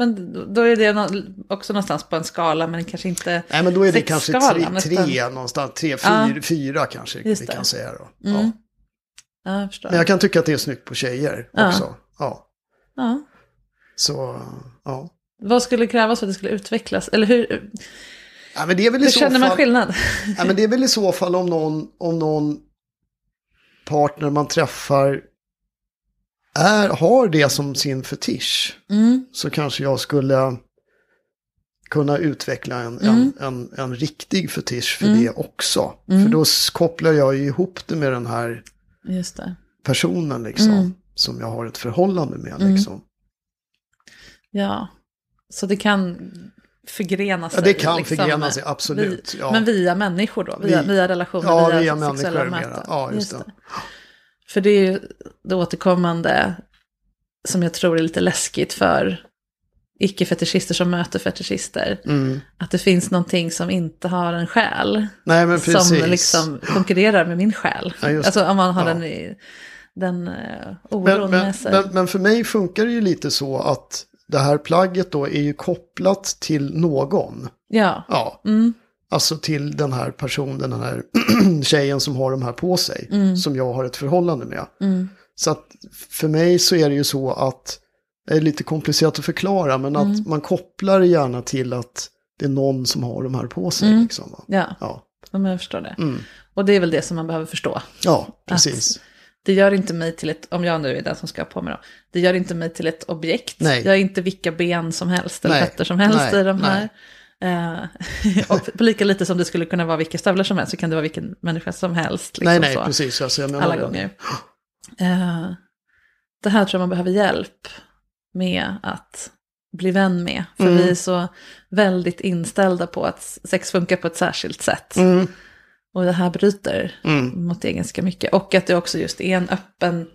Men 0.00 0.32
då- 0.54 0.62
är 0.62 0.76
det 0.76 1.24
också 1.48 1.72
någonstans 1.72 2.02
på 2.04 2.16
en 2.16 2.24
skala, 2.24 2.66
men 2.66 2.84
kanske 2.84 3.08
inte 3.08 3.42
Nej, 3.50 3.62
men 3.62 3.74
då 3.74 3.86
är 3.86 3.92
det 3.92 4.02
kanske 4.02 4.32
tre, 4.32 4.80
tre 4.80 5.28
någonstans, 5.28 5.72
tre, 5.74 5.96
Ja. 6.02 6.28
fyra, 6.28 6.42
fyra 6.42 6.86
kanske 6.86 7.18
vi 7.22 7.46
kan 7.46 7.64
säga 7.64 7.92
då. 7.92 8.28
Mm. 8.30 8.40
Ja. 8.42 8.52
Ja, 9.44 9.60
jag. 9.60 9.90
Men 9.90 9.96
jag 9.98 10.06
kan 10.06 10.18
tycka 10.18 10.40
att 10.40 10.46
det 10.46 10.52
är 10.52 10.56
snyggt 10.56 10.84
på 10.84 10.94
tjejer 10.94 11.48
också. 11.52 11.94
Ja. 12.18 12.46
Ja. 12.96 13.22
Så, 13.96 14.40
ja. 14.84 15.08
Vad 15.42 15.62
skulle 15.62 15.86
krävas 15.86 16.18
för 16.18 16.26
att 16.26 16.30
det 16.30 16.34
skulle 16.34 16.50
utvecklas? 16.50 17.08
Eller 17.08 17.26
hur, 17.26 17.70
Ja, 18.54 18.66
men 18.66 18.76
det 18.76 18.86
är 18.86 18.90
väl 18.90 19.00
i 19.00 19.04
hur 19.04 19.10
så 19.10 19.18
känner 19.20 19.38
man 19.38 19.50
skillnad? 19.50 19.94
Ja, 20.38 20.44
men 20.44 20.56
det 20.56 20.64
är 20.64 20.68
väl 20.68 20.84
i 20.84 20.88
så 20.88 21.12
fall 21.12 21.36
om 21.36 21.46
någon, 21.46 21.88
om 21.98 22.18
någon 22.18 22.58
partner 23.84 24.30
man 24.30 24.48
träffar 24.48 25.20
är, 26.54 26.88
har 26.88 27.28
det 27.28 27.48
som 27.52 27.74
sin 27.74 28.02
fetisch. 28.02 28.78
Mm. 28.90 29.24
Så 29.32 29.50
kanske 29.50 29.82
jag 29.82 30.00
skulle 30.00 30.56
kunna 31.90 32.18
utveckla 32.18 32.80
en, 32.80 32.98
Mm. 32.98 33.14
en, 33.16 33.32
en, 33.40 33.70
en 33.78 33.94
riktig 33.96 34.50
fetisch 34.50 34.96
för 34.98 35.06
Mm. 35.06 35.20
det 35.22 35.30
också. 35.30 35.94
Mm. 36.08 36.24
För 36.24 36.32
då 36.32 36.42
s- 36.42 36.70
kopplar 36.70 37.12
jag 37.12 37.36
ju 37.36 37.44
ihop 37.44 37.80
det 37.86 37.96
med 37.96 38.12
den 38.12 38.26
här 38.26 38.62
Just 39.04 39.36
det. 39.36 39.54
personen 39.84 40.42
liksom. 40.42 40.70
Mm. 40.70 40.94
Som 41.14 41.40
jag 41.40 41.50
har 41.50 41.66
ett 41.66 41.78
förhållande 41.78 42.38
med 42.38 42.52
Mm. 42.60 42.74
liksom. 42.74 43.00
Ja, 44.50 44.88
så 45.48 45.66
det 45.66 45.76
kan 45.76 46.30
förgrena 46.86 47.50
sig. 47.50 47.58
Ja, 47.58 47.64
det 47.64 47.74
kan 47.74 47.96
liksom, 47.96 48.16
förgrena 48.16 48.50
sig, 48.50 48.62
absolut, 48.66 49.34
Vi, 49.34 49.38
ja. 49.38 49.52
Men 49.52 49.64
via 49.64 49.94
människor 49.94 50.44
då, 50.44 50.58
via, 50.62 50.82
Vi- 50.82 50.88
via 50.88 51.08
relationer, 51.08 51.48
ja, 51.48 51.68
via, 51.68 51.80
via 51.80 51.94
människor 51.96 52.16
sexuella 52.16 52.50
möten. 52.50 52.82
Ja, 52.86 53.12
just 53.12 53.30
det. 53.30 53.44
För 54.52 54.60
det 54.60 54.70
är 54.70 54.80
ju 54.92 55.00
det 55.44 55.54
återkommande 55.54 56.54
som 57.48 57.62
jag 57.62 57.72
tror 57.74 57.98
är 57.98 58.02
lite 58.02 58.20
läskigt 58.20 58.72
för 58.72 59.24
icke-fetischister 60.00 60.74
som 60.74 60.90
möter 60.90 61.18
fetischister. 61.18 62.00
Mm. 62.04 62.40
Att 62.58 62.70
det 62.70 62.78
finns 62.78 63.10
någonting 63.10 63.50
som 63.50 63.70
inte 63.70 64.08
har 64.08 64.32
en 64.32 64.46
själ. 64.46 65.06
Nej, 65.24 65.60
Som 65.60 65.96
liksom 66.10 66.60
konkurrerar 66.62 67.24
med 67.26 67.36
min 67.36 67.52
själ. 67.52 67.94
Ja, 68.02 68.16
alltså 68.16 68.44
om 68.46 68.56
man 68.56 68.74
har 68.74 68.82
Ja. 68.88 68.94
den, 68.94 69.04
i, 69.04 69.36
den 69.94 70.28
uh, 70.28 70.74
oron 70.90 71.04
Men, 71.04 71.20
men, 71.20 71.30
med 71.30 71.56
sig. 71.56 71.72
men, 71.72 71.84
men 71.94 72.06
för 72.06 72.18
mig 72.18 72.44
funkar 72.44 72.84
det 72.86 72.92
ju 72.92 73.00
lite 73.00 73.30
så 73.30 73.58
att 73.58 74.04
det 74.28 74.38
här 74.38 74.58
plagget 74.58 75.12
då 75.12 75.24
är 75.28 75.40
ju 75.42 75.52
kopplat 75.52 76.24
till 76.40 76.80
någon. 76.80 77.48
ja. 77.68 78.04
Ja, 78.08 78.42
Mm. 78.44 78.74
Alltså 79.10 79.36
till 79.36 79.76
den 79.76 79.92
här 79.92 80.10
personen, 80.10 80.70
den 80.70 80.80
här 80.82 81.02
tjejen 81.62 82.00
som 82.00 82.16
har 82.16 82.30
de 82.30 82.42
här 82.42 82.52
på 82.52 82.76
sig. 82.76 83.08
Mm. 83.12 83.36
Som 83.36 83.56
jag 83.56 83.72
har 83.72 83.84
ett 83.84 83.96
förhållande 83.96 84.44
med. 84.46 84.66
Mm. 84.80 85.08
Så 85.34 85.50
att 85.50 85.64
för 86.10 86.28
mig 86.28 86.58
så 86.58 86.76
är 86.76 86.88
det 86.88 86.94
ju 86.94 87.04
så 87.04 87.32
att, 87.32 87.78
det 88.28 88.34
är 88.34 88.40
lite 88.40 88.62
komplicerat 88.62 89.18
att 89.18 89.24
förklara, 89.24 89.78
men 89.78 89.96
att 89.96 90.04
Mm. 90.04 90.24
man 90.26 90.40
kopplar 90.40 91.00
gärna 91.00 91.42
till 91.42 91.72
att 91.72 92.08
det 92.38 92.44
är 92.44 92.48
någon 92.48 92.86
som 92.86 93.02
har 93.02 93.22
de 93.22 93.34
här 93.34 93.46
på 93.46 93.70
sig. 93.70 93.88
Mm. 93.88 94.02
Liksom? 94.02 94.44
Ja. 94.46 94.76
Ja. 94.80 95.04
men 95.30 95.44
jag 95.44 95.58
förstår 95.60 95.80
det. 95.80 95.94
Mm. 95.98 96.18
Och 96.54 96.64
det 96.64 96.72
är 96.72 96.80
väl 96.80 96.90
det 96.90 97.02
som 97.02 97.16
man 97.16 97.26
behöver 97.26 97.46
förstå. 97.46 97.82
ja, 98.04 98.42
precis. 98.46 99.00
Det 99.44 99.52
gör 99.52 99.72
inte 99.72 99.94
mig 99.94 100.16
till 100.16 100.30
ett, 100.30 100.46
om 100.50 100.64
jag 100.64 100.80
nu 100.80 100.96
är 100.96 101.02
den 101.02 101.16
som 101.16 101.28
ska 101.28 101.42
ha 101.42 101.46
på 101.46 101.62
mig 101.62 101.74
då, 101.74 101.80
det 102.12 102.20
gör 102.20 102.34
inte 102.34 102.54
mig 102.54 102.72
till 102.72 102.86
ett 102.86 103.02
objekt. 103.02 103.56
Nej. 103.60 103.82
Jag 103.84 103.94
är 103.94 103.98
inte 103.98 104.20
vilka 104.20 104.52
ben 104.52 104.92
som 104.92 105.08
helst 105.08 105.44
eller 105.44 105.54
Nej. 105.54 105.64
fötter 105.64 105.84
som 105.84 105.98
helst 105.98 106.18
Nej. 106.32 106.40
i 106.40 106.44
de 106.44 106.60
här. 106.62 106.82
Eh, 106.82 106.88
och 108.48 108.80
lika 108.80 109.04
lite 109.04 109.26
som 109.26 109.38
det 109.38 109.44
skulle 109.44 109.64
kunna 109.64 109.84
vara 109.84 109.96
vilka 109.96 110.18
stövlar 110.18 110.44
som 110.44 110.58
helst 110.58 110.70
så 110.70 110.76
kan 110.76 110.90
det 110.90 110.96
vara 110.96 111.02
vilken 111.02 111.34
människa 111.40 111.72
som 111.72 111.94
helst. 111.94 112.38
liksom 112.38 112.50
nej, 112.52 112.60
nej, 112.60 112.74
så. 112.74 112.84
precis. 112.84 113.20
Alltså, 113.20 113.40
jag 113.42 113.50
menar 113.50 113.64
Alla 113.64 113.76
det. 113.76 113.82
gånger. 113.82 114.10
Eh, 115.00 115.50
det 116.42 116.50
här 116.50 116.64
tror 116.64 116.78
jag 116.80 116.88
man 116.88 116.90
behöver 116.90 117.10
hjälp 117.10 117.68
med 118.34 118.76
att 118.82 119.30
bli 119.78 119.90
vän 119.90 120.24
med. 120.24 120.44
För 120.56 120.64
Mm. 120.64 120.76
vi 120.76 120.90
är 120.90 120.94
så 120.94 121.28
väldigt 121.70 122.20
inställda 122.20 122.86
på 122.86 123.04
att 123.04 123.38
sex 123.44 123.70
funkar 123.70 123.96
på 123.96 124.06
ett 124.06 124.16
särskilt 124.16 124.62
sätt. 124.62 124.96
Mm. 124.96 125.26
Och 125.94 126.04
det 126.04 126.12
här 126.12 126.30
bryter 126.30 126.94
Mm. 127.04 127.46
mot 127.46 127.62
det 127.62 127.72
ganska 127.72 128.02
mycket. 128.02 128.32
Och 128.32 128.54
att 128.54 128.66
det 128.66 128.74
också 128.76 128.98
just 128.98 129.20
är 129.20 129.36
en 129.36 129.48
öppen, 129.48 130.06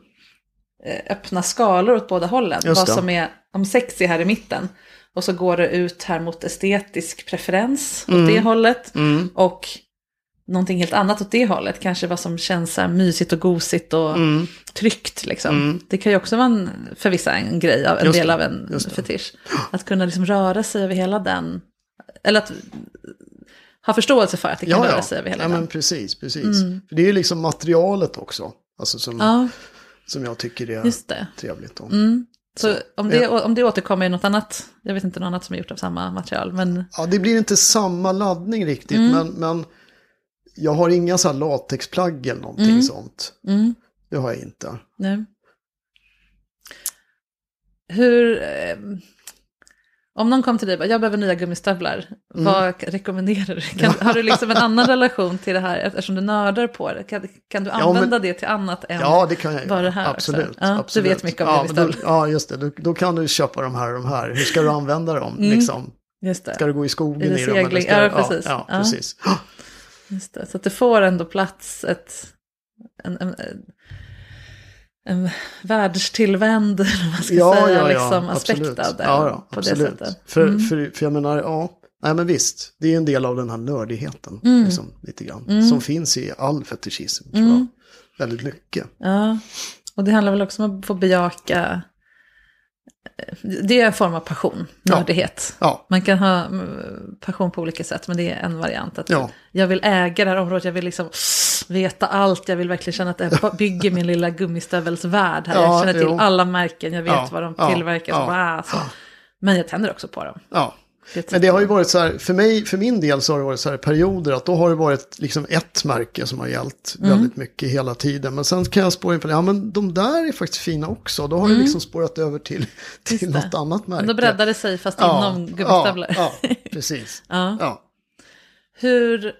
eh, 0.85 1.11
öppna 1.11 1.43
skalor 1.43 1.95
åt 1.95 2.07
båda 2.07 2.27
hållen. 2.27 2.61
Vad 2.65 2.89
som 2.89 3.09
är, 3.09 3.27
om 3.53 3.65
sex 3.65 4.01
är 4.01 4.07
här 4.07 4.19
i 4.19 4.25
mitten. 4.25 4.69
Och 5.15 5.23
så 5.23 5.33
går 5.33 5.57
det 5.57 5.69
ut 5.69 6.03
här 6.03 6.19
mot 6.19 6.43
estetisk 6.43 7.25
preferens 7.25 8.05
åt 8.07 8.13
Mm. 8.15 8.27
det 8.27 8.39
hållet. 8.39 8.95
Mm. 8.95 9.29
Och 9.35 9.67
någonting 10.47 10.77
helt 10.79 10.93
annat 10.93 11.21
åt 11.21 11.31
det 11.31 11.45
hållet. 11.45 11.79
Kanske 11.79 12.07
vad 12.07 12.19
som 12.19 12.37
känns 12.37 12.73
så 12.73 12.87
mysigt 12.87 13.33
och 13.33 13.39
gosigt 13.39 13.93
och 13.93 14.15
Mm. 14.15 14.47
tryggt. 14.73 15.25
Liksom. 15.25 15.55
Mm. 15.55 15.79
Det 15.89 15.97
kan 15.97 16.11
ju 16.11 16.15
också 16.17 16.35
vara 16.37 16.45
en, 16.45 16.69
för 16.95 17.09
vissa 17.09 17.31
en 17.33 17.59
grej, 17.59 17.85
av- 17.85 17.97
en 17.99 18.05
Just 18.05 18.19
del 18.19 18.29
av 18.29 18.41
en 18.41 18.79
fetisch. 18.95 19.33
Att 19.71 19.85
kunna 19.85 20.05
liksom 20.05 20.25
röra 20.25 20.63
sig 20.63 20.83
över 20.83 20.95
hela 20.95 21.19
den. 21.19 21.61
Eller 22.23 22.39
att 22.41 22.51
ha 23.85 23.93
förståelse 23.93 24.37
för 24.37 24.49
att 24.49 24.59
det 24.59 24.65
kan 24.65 24.79
Ja, 24.79 24.85
röra 24.87 24.95
ja. 24.95 25.01
sig 25.01 25.17
över 25.17 25.29
hela 25.29 25.43
ja 25.43 25.49
den. 25.49 25.57
men 25.59 25.67
precis, 25.67 26.15
precis. 26.15 26.61
Mm. 26.61 26.81
För 26.89 26.95
det 26.95 27.01
är 27.01 27.05
ju 27.05 27.13
liksom 27.13 27.39
materialet 27.41 28.17
också. 28.17 28.51
Alltså 28.79 28.99
som, 28.99 29.19
Ja, 29.19 29.47
som 30.07 30.23
jag 30.25 30.37
tycker 30.37 30.69
är 30.69 30.85
just 30.85 31.07
det. 31.07 31.27
trevligt. 31.37 31.75
Då. 31.75 31.89
Så, 32.57 32.73
Så, 32.73 32.79
om, 32.97 33.09
det, 33.09 33.17
ja. 33.17 33.43
om 33.45 33.55
det 33.55 33.63
återkommer 33.63 34.05
i 34.05 34.09
något 34.09 34.23
annat, 34.23 34.69
jag 34.81 34.93
vet 34.93 35.03
inte 35.03 35.19
något 35.19 35.27
annat 35.27 35.43
som 35.43 35.53
är 35.53 35.57
gjort 35.57 35.71
av 35.71 35.75
samma 35.75 36.11
material, 36.11 36.53
men 36.53 36.83
Ja, 36.97 37.05
det 37.05 37.19
blir 37.19 37.37
inte 37.37 37.57
samma 37.57 38.11
laddning 38.11 38.65
riktigt, 38.65 38.97
Mm. 38.97 39.11
men, 39.11 39.27
men 39.27 39.65
jag 40.55 40.71
har 40.73 40.89
inga 40.89 41.17
så 41.17 41.27
här 41.27 41.35
latexplagg 41.35 42.27
eller 42.27 42.41
någonting 42.41 42.69
Mm. 42.69 42.81
sånt. 42.81 43.33
mm, 43.47 43.75
Det 44.09 44.17
har 44.17 44.31
jag 44.33 44.41
inte. 44.41 44.77
nej. 44.97 45.25
Hur, 47.87 48.41
eh, 48.43 48.77
om 50.17 50.29
någon 50.29 50.43
kom 50.43 50.57
till 50.57 50.67
dig 50.67 50.73
och 50.73 50.79
bara, 50.79 50.87
jag 50.89 51.01
behöver 51.01 51.17
nya 51.17 51.35
gummistövlar, 51.35 52.05
Mm. 52.35 52.45
vad 52.45 52.73
rekommenderar 52.87 53.55
du? 53.55 53.61
Kan, 53.61 53.93
har 54.01 54.13
du 54.13 54.23
liksom 54.23 54.51
en 54.51 54.57
annan 54.57 54.87
relation 54.87 55.37
till 55.37 55.53
det 55.53 55.59
här, 55.59 55.77
eftersom 55.77 56.15
du 56.15 56.21
nördar 56.21 56.67
på 56.67 56.93
det? 56.93 57.03
Kan, 57.03 57.27
kan 57.49 57.63
du 57.63 57.71
men- 57.71 57.81
använda 57.81 58.19
det 58.19 58.33
till 58.33 58.47
annat 58.47 58.85
än 58.89 58.99
Ja, 58.99 59.25
det 59.29 59.35
kan 59.35 59.53
jag 59.53 59.67
bara 59.67 59.81
det 59.81 59.89
här 59.91 60.09
absolut? 60.09 60.57
Ja, 60.61 60.77
absolut. 60.79 61.03
Du 61.05 61.09
vet 61.09 61.23
mycket 61.23 61.41
om 61.41 61.47
ja, 61.47 61.63
men 61.67 61.75
då, 61.75 61.81
gummistövlar. 61.81 62.11
ja, 62.11 62.27
just 62.27 62.49
det. 62.49 62.57
Då, 62.57 62.71
då 62.77 62.93
kan 62.93 63.15
du 63.15 63.27
köpa 63.27 63.61
de 63.61 63.75
här 63.75 63.87
och 63.93 64.01
de 64.01 64.09
här. 64.09 64.29
Hur 64.29 64.35
ska 64.43 64.61
du 64.61 64.69
använda 64.69 65.13
dem? 65.19 65.37
Mm. 65.37 65.49
Liksom? 65.49 65.91
Just 66.21 66.45
det. 66.45 66.55
Ska 66.55 66.65
du 66.65 66.73
gå 66.73 66.85
i 66.85 66.89
skogen 66.89 67.21
i 67.37 67.45
dem? 67.45 67.57
eller 67.57 67.81
ska 67.81 67.91
Ja, 67.91 68.03
du- 68.03 68.09
precis. 68.09 68.45
Ja, 68.45 68.65
Ja. 68.69 68.77
precis. 68.77 69.15
Just 70.07 70.33
det. 70.33 70.45
Så 70.45 70.57
att 70.57 70.63
det 70.63 70.69
får 70.69 71.01
ändå 71.01 71.25
plats 71.25 71.83
ett, 71.83 72.27
en, 73.03 73.17
en, 73.21 73.27
en 73.27 73.61
världstillvänd, 75.61 76.79
eller 76.79 77.03
vad 77.03 77.11
man 77.11 77.23
ska 77.23 77.65
säga, 77.65 77.87
liksom, 77.87 78.29
aspekt 78.29 78.59
absolut. 78.59 78.79
av 78.79 78.95
det. 78.97 79.03
Ja, 79.03 79.27
ja, 79.29 79.47
på 79.51 79.59
absolut. 79.59 79.99
det 79.99 80.05
sättet. 80.05 80.21
För, 80.25 80.47
Mm. 80.47 80.59
för, 80.59 80.91
för 80.95 81.05
jag 81.05 81.13
menar, 81.13 81.37
ja, 81.37 81.69
nej 82.03 82.13
men 82.13 82.27
visst, 82.27 82.73
det 82.79 82.93
är 82.93 82.97
en 82.97 83.05
del 83.05 83.25
av 83.25 83.35
den 83.35 83.49
här 83.49 83.57
nördigheten, 83.57 84.39
Mm. 84.43 84.63
liksom, 84.65 84.85
lite 85.01 85.23
grann, 85.23 85.45
Mm. 85.49 85.69
som 85.69 85.81
finns 85.81 86.17
i 86.17 86.31
all 86.37 86.63
fetischism, 86.65 87.29
tror 87.31 87.41
Mm. 87.41 87.51
jag. 87.57 87.67
Väldigt 88.27 88.43
mycket. 88.45 88.87
Ja, 88.97 89.37
och 89.95 90.03
det 90.03 90.11
handlar 90.11 90.31
väl 90.31 90.41
också 90.41 90.63
om 90.63 90.79
att 90.79 90.85
få 90.85 90.93
bejaka, 90.93 91.81
det 93.67 93.81
är 93.81 93.85
en 93.85 93.93
form 93.93 94.13
av 94.15 94.19
passion, 94.19 94.67
Ja. 94.83 94.95
nördighet. 94.95 95.55
Ja. 95.59 95.85
Man 95.89 96.01
kan 96.01 96.17
ha 96.17 96.45
mm, 96.45 97.15
passion 97.25 97.51
på 97.51 97.61
olika 97.61 97.83
sätt, 97.83 98.07
men 98.07 98.17
det 98.17 98.31
är 98.31 98.35
en 98.43 98.57
variant. 98.59 98.99
Att 98.99 99.09
Ja. 99.09 99.29
Jag 99.51 99.67
vill 99.67 99.79
äga 99.83 100.25
det 100.25 100.31
här 100.31 100.37
området, 100.37 100.63
jag 100.65 100.71
vill 100.71 100.85
liksom 100.85 101.09
veta 101.67 102.07
allt, 102.07 102.49
jag 102.49 102.55
vill 102.55 102.69
verkligen 102.69 102.93
känna 102.97 103.11
att 103.11 103.19
jag 103.41 103.55
bygger 103.57 103.91
min 103.91 104.07
lilla 104.07 104.29
gummistövelsvärld 104.29 105.47
här. 105.47 105.55
Ja, 105.55 105.61
jag 105.61 105.79
känner 105.79 105.93
till 105.93 106.01
jo. 106.01 106.17
alla 106.19 106.45
märken, 106.45 106.93
jag 106.93 107.03
vet 107.03 107.13
Ja, 107.13 107.27
vad 107.31 107.43
de 107.43 107.55
ja, 107.57 107.69
tillverkas. 107.69 108.15
ja. 108.27 108.55
Wow. 108.73 108.81
Men 109.41 109.57
jag 109.57 109.67
tänder 109.67 109.91
också 109.91 110.07
på 110.07 110.23
dem. 110.23 110.39
Det 111.13 111.31
Men 111.31 111.41
det 111.41 111.47
har 111.47 111.59
ju 111.59 111.65
varit 111.65 111.87
så 111.87 111.99
här, 111.99 112.17
för 112.17 112.33
mig, 112.33 112.65
för 112.65 112.77
min 112.77 112.99
del 112.99 113.21
så 113.21 113.33
har 113.33 113.39
det 113.39 113.45
varit 113.45 113.59
så 113.59 113.69
här 113.69 113.77
perioder 113.77 114.31
att 114.31 114.45
då 114.45 114.55
har 114.55 114.69
det 114.69 114.75
varit 114.75 115.19
liksom 115.19 115.45
ett 115.49 115.83
märke 115.85 116.27
som 116.27 116.39
har 116.39 116.47
gällt 116.47 116.95
Mm. 116.99 117.09
väldigt 117.09 117.35
mycket 117.35 117.69
hela 117.69 117.95
tiden. 117.95 118.35
Men 118.35 118.43
sen 118.45 118.65
kan 118.65 118.83
jag 118.83 118.93
spåra 118.93 119.13
in 119.15 119.19
på 119.19 119.27
det, 119.27 119.33
ja 119.33 119.41
men 119.41 119.71
de 119.71 119.93
där 119.93 120.27
är 120.27 120.31
faktiskt 120.31 120.61
fina 120.61 120.87
också. 120.87 121.27
Då 121.27 121.37
har 121.37 121.45
Mm. 121.45 121.57
det 121.57 121.63
liksom 121.63 121.81
spårat 121.81 122.17
över 122.17 122.39
till, 122.39 122.65
till 123.03 123.29
något 123.29 123.53
annat 123.53 123.87
märke. 123.87 124.05
Då 124.05 124.13
breddar 124.13 124.45
det 124.45 124.53
sig 124.53 124.77
fast 124.77 124.97
Ja, 125.01 125.29
inom 125.29 125.45
gummistövlar. 125.47 126.13
Ja, 126.15 126.31
ja, 126.41 126.49
precis. 126.71 127.23
Ja. 127.29 127.57
Ja. 127.59 127.81
Hur... 128.79 129.33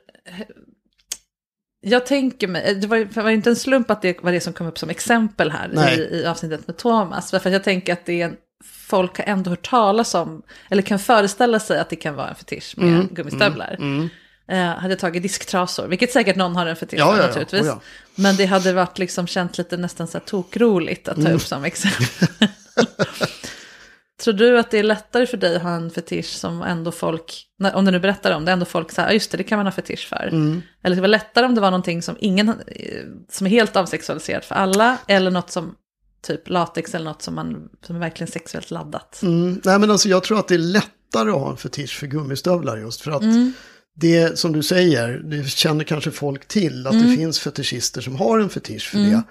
Jag 1.81 2.05
tänker 2.05 2.47
mig, 2.47 2.75
det 2.75 2.87
var, 2.87 2.97
det 2.97 3.21
var 3.21 3.29
inte 3.29 3.49
en 3.49 3.55
slump 3.55 3.91
att 3.91 4.01
det 4.01 4.23
var 4.23 4.31
det 4.31 4.39
som 4.41 4.53
kom 4.53 4.67
upp 4.67 4.79
som 4.79 4.89
exempel 4.89 5.51
här 5.51 5.97
i, 5.99 6.15
i 6.15 6.25
avsnittet 6.25 6.67
med 6.67 6.77
Thomas. 6.77 7.31
För 7.31 7.37
att 7.37 7.51
jag 7.53 7.63
tänker 7.63 7.93
att 7.93 8.05
det 8.05 8.21
är 8.21 8.25
en, 8.25 8.35
folk 8.63 9.17
har 9.17 9.25
ändå 9.25 9.49
hört 9.49 9.69
talas 9.69 10.15
om, 10.15 10.41
eller 10.69 10.81
kan 10.81 10.99
föreställa 10.99 11.59
sig 11.59 11.79
att 11.79 11.89
det 11.89 11.95
kan 11.95 12.15
vara 12.15 12.29
en 12.29 12.35
fetisch 12.35 12.73
med 12.77 12.87
Mm, 12.87 13.07
gummistövlar. 13.11 13.75
mm, 13.79 14.09
Eh, 14.47 14.65
hade 14.65 14.95
tagit 14.95 15.23
disktrasor, 15.23 15.87
vilket 15.87 16.11
säkert 16.11 16.35
någon 16.35 16.55
har 16.55 16.65
en 16.65 16.75
fetisch 16.75 16.99
Ja, 16.99 17.11
för 17.11 17.21
ja, 17.21 17.27
naturligtvis. 17.27 17.61
Oh, 17.61 17.67
ja. 17.67 17.81
Men 18.15 18.35
det 18.35 18.45
hade 18.45 18.73
varit 18.73 18.97
liksom 18.99 19.27
känt 19.27 19.57
lite 19.57 19.77
nästan 19.77 20.07
så 20.07 20.17
här 20.17 20.25
tokroligt 20.25 21.07
att 21.07 21.15
ta 21.15 21.21
Mm. 21.21 21.35
upp 21.35 21.41
som 21.41 21.63
exempel. 21.65 22.47
Tror 24.23 24.33
du 24.33 24.59
att 24.59 24.71
det 24.71 24.79
är 24.79 24.83
lättare 24.83 25.25
för 25.25 25.37
dig 25.37 25.55
att 25.55 25.61
ha 25.61 25.69
en 25.75 25.91
fetisch 25.91 26.25
som 26.25 26.61
ändå 26.61 26.91
folk, 26.91 27.45
om 27.73 27.85
du 27.85 27.91
nu 27.91 27.99
berättar 27.99 28.31
om 28.31 28.45
det, 28.45 28.51
ändå 28.51 28.65
folk 28.65 28.91
säger, 28.91 29.09
ja 29.09 29.13
just 29.13 29.31
det, 29.31 29.37
det 29.37 29.43
kan 29.43 29.57
man 29.57 29.65
ha 29.65 29.71
fetisch 29.71 30.07
för. 30.09 30.27
Mm. 30.31 30.61
Eller 30.83 30.95
det 30.95 31.01
var 31.01 31.07
lättare 31.07 31.45
om 31.45 31.55
det 31.55 31.61
var 31.61 31.71
någonting 31.71 32.01
som 32.01 32.15
ingen, 32.19 32.49
eh, 32.49 32.55
som 33.31 33.47
är 33.47 33.51
helt 33.51 33.75
avsexualiserat 33.75 34.45
för 34.45 34.55
alla, 34.55 34.97
eller 35.07 35.31
något 35.31 35.51
som 35.51 35.75
typ 36.25 36.49
latex 36.49 36.95
eller 36.95 37.05
något 37.05 37.21
som, 37.21 37.35
man, 37.35 37.69
som 37.85 37.95
är 37.95 37.99
verkligen 37.99 38.31
sexuellt 38.31 38.71
laddat. 38.71 39.19
Mm, 39.23 39.61
nej 39.63 39.79
men 39.79 39.91
alltså 39.91 40.09
jag 40.09 40.23
tror 40.23 40.39
att 40.39 40.47
det 40.47 40.53
är 40.55 40.59
lättare 40.59 41.29
att 41.29 41.39
ha 41.39 41.51
en 41.51 41.57
fetisch 41.57 41.99
för 41.99 42.07
gummistövlar 42.07 42.77
just 42.77 43.01
för 43.01 43.11
att 43.11 43.21
Mm. 43.23 43.53
det 43.95 44.39
som 44.39 44.51
du 44.53 44.63
säger, 44.63 45.07
det 45.23 45.49
känner 45.49 45.83
kanske 45.83 46.11
folk 46.11 46.47
till 46.47 46.87
att 46.87 46.93
Mm. 46.93 47.09
det 47.09 47.15
finns 47.15 47.39
fetischister 47.39 48.01
som 48.01 48.15
har 48.15 48.39
en 48.39 48.49
fetisch 48.49 48.89
för 48.91 48.97
Mm. 48.97 49.11
det. 49.11 49.23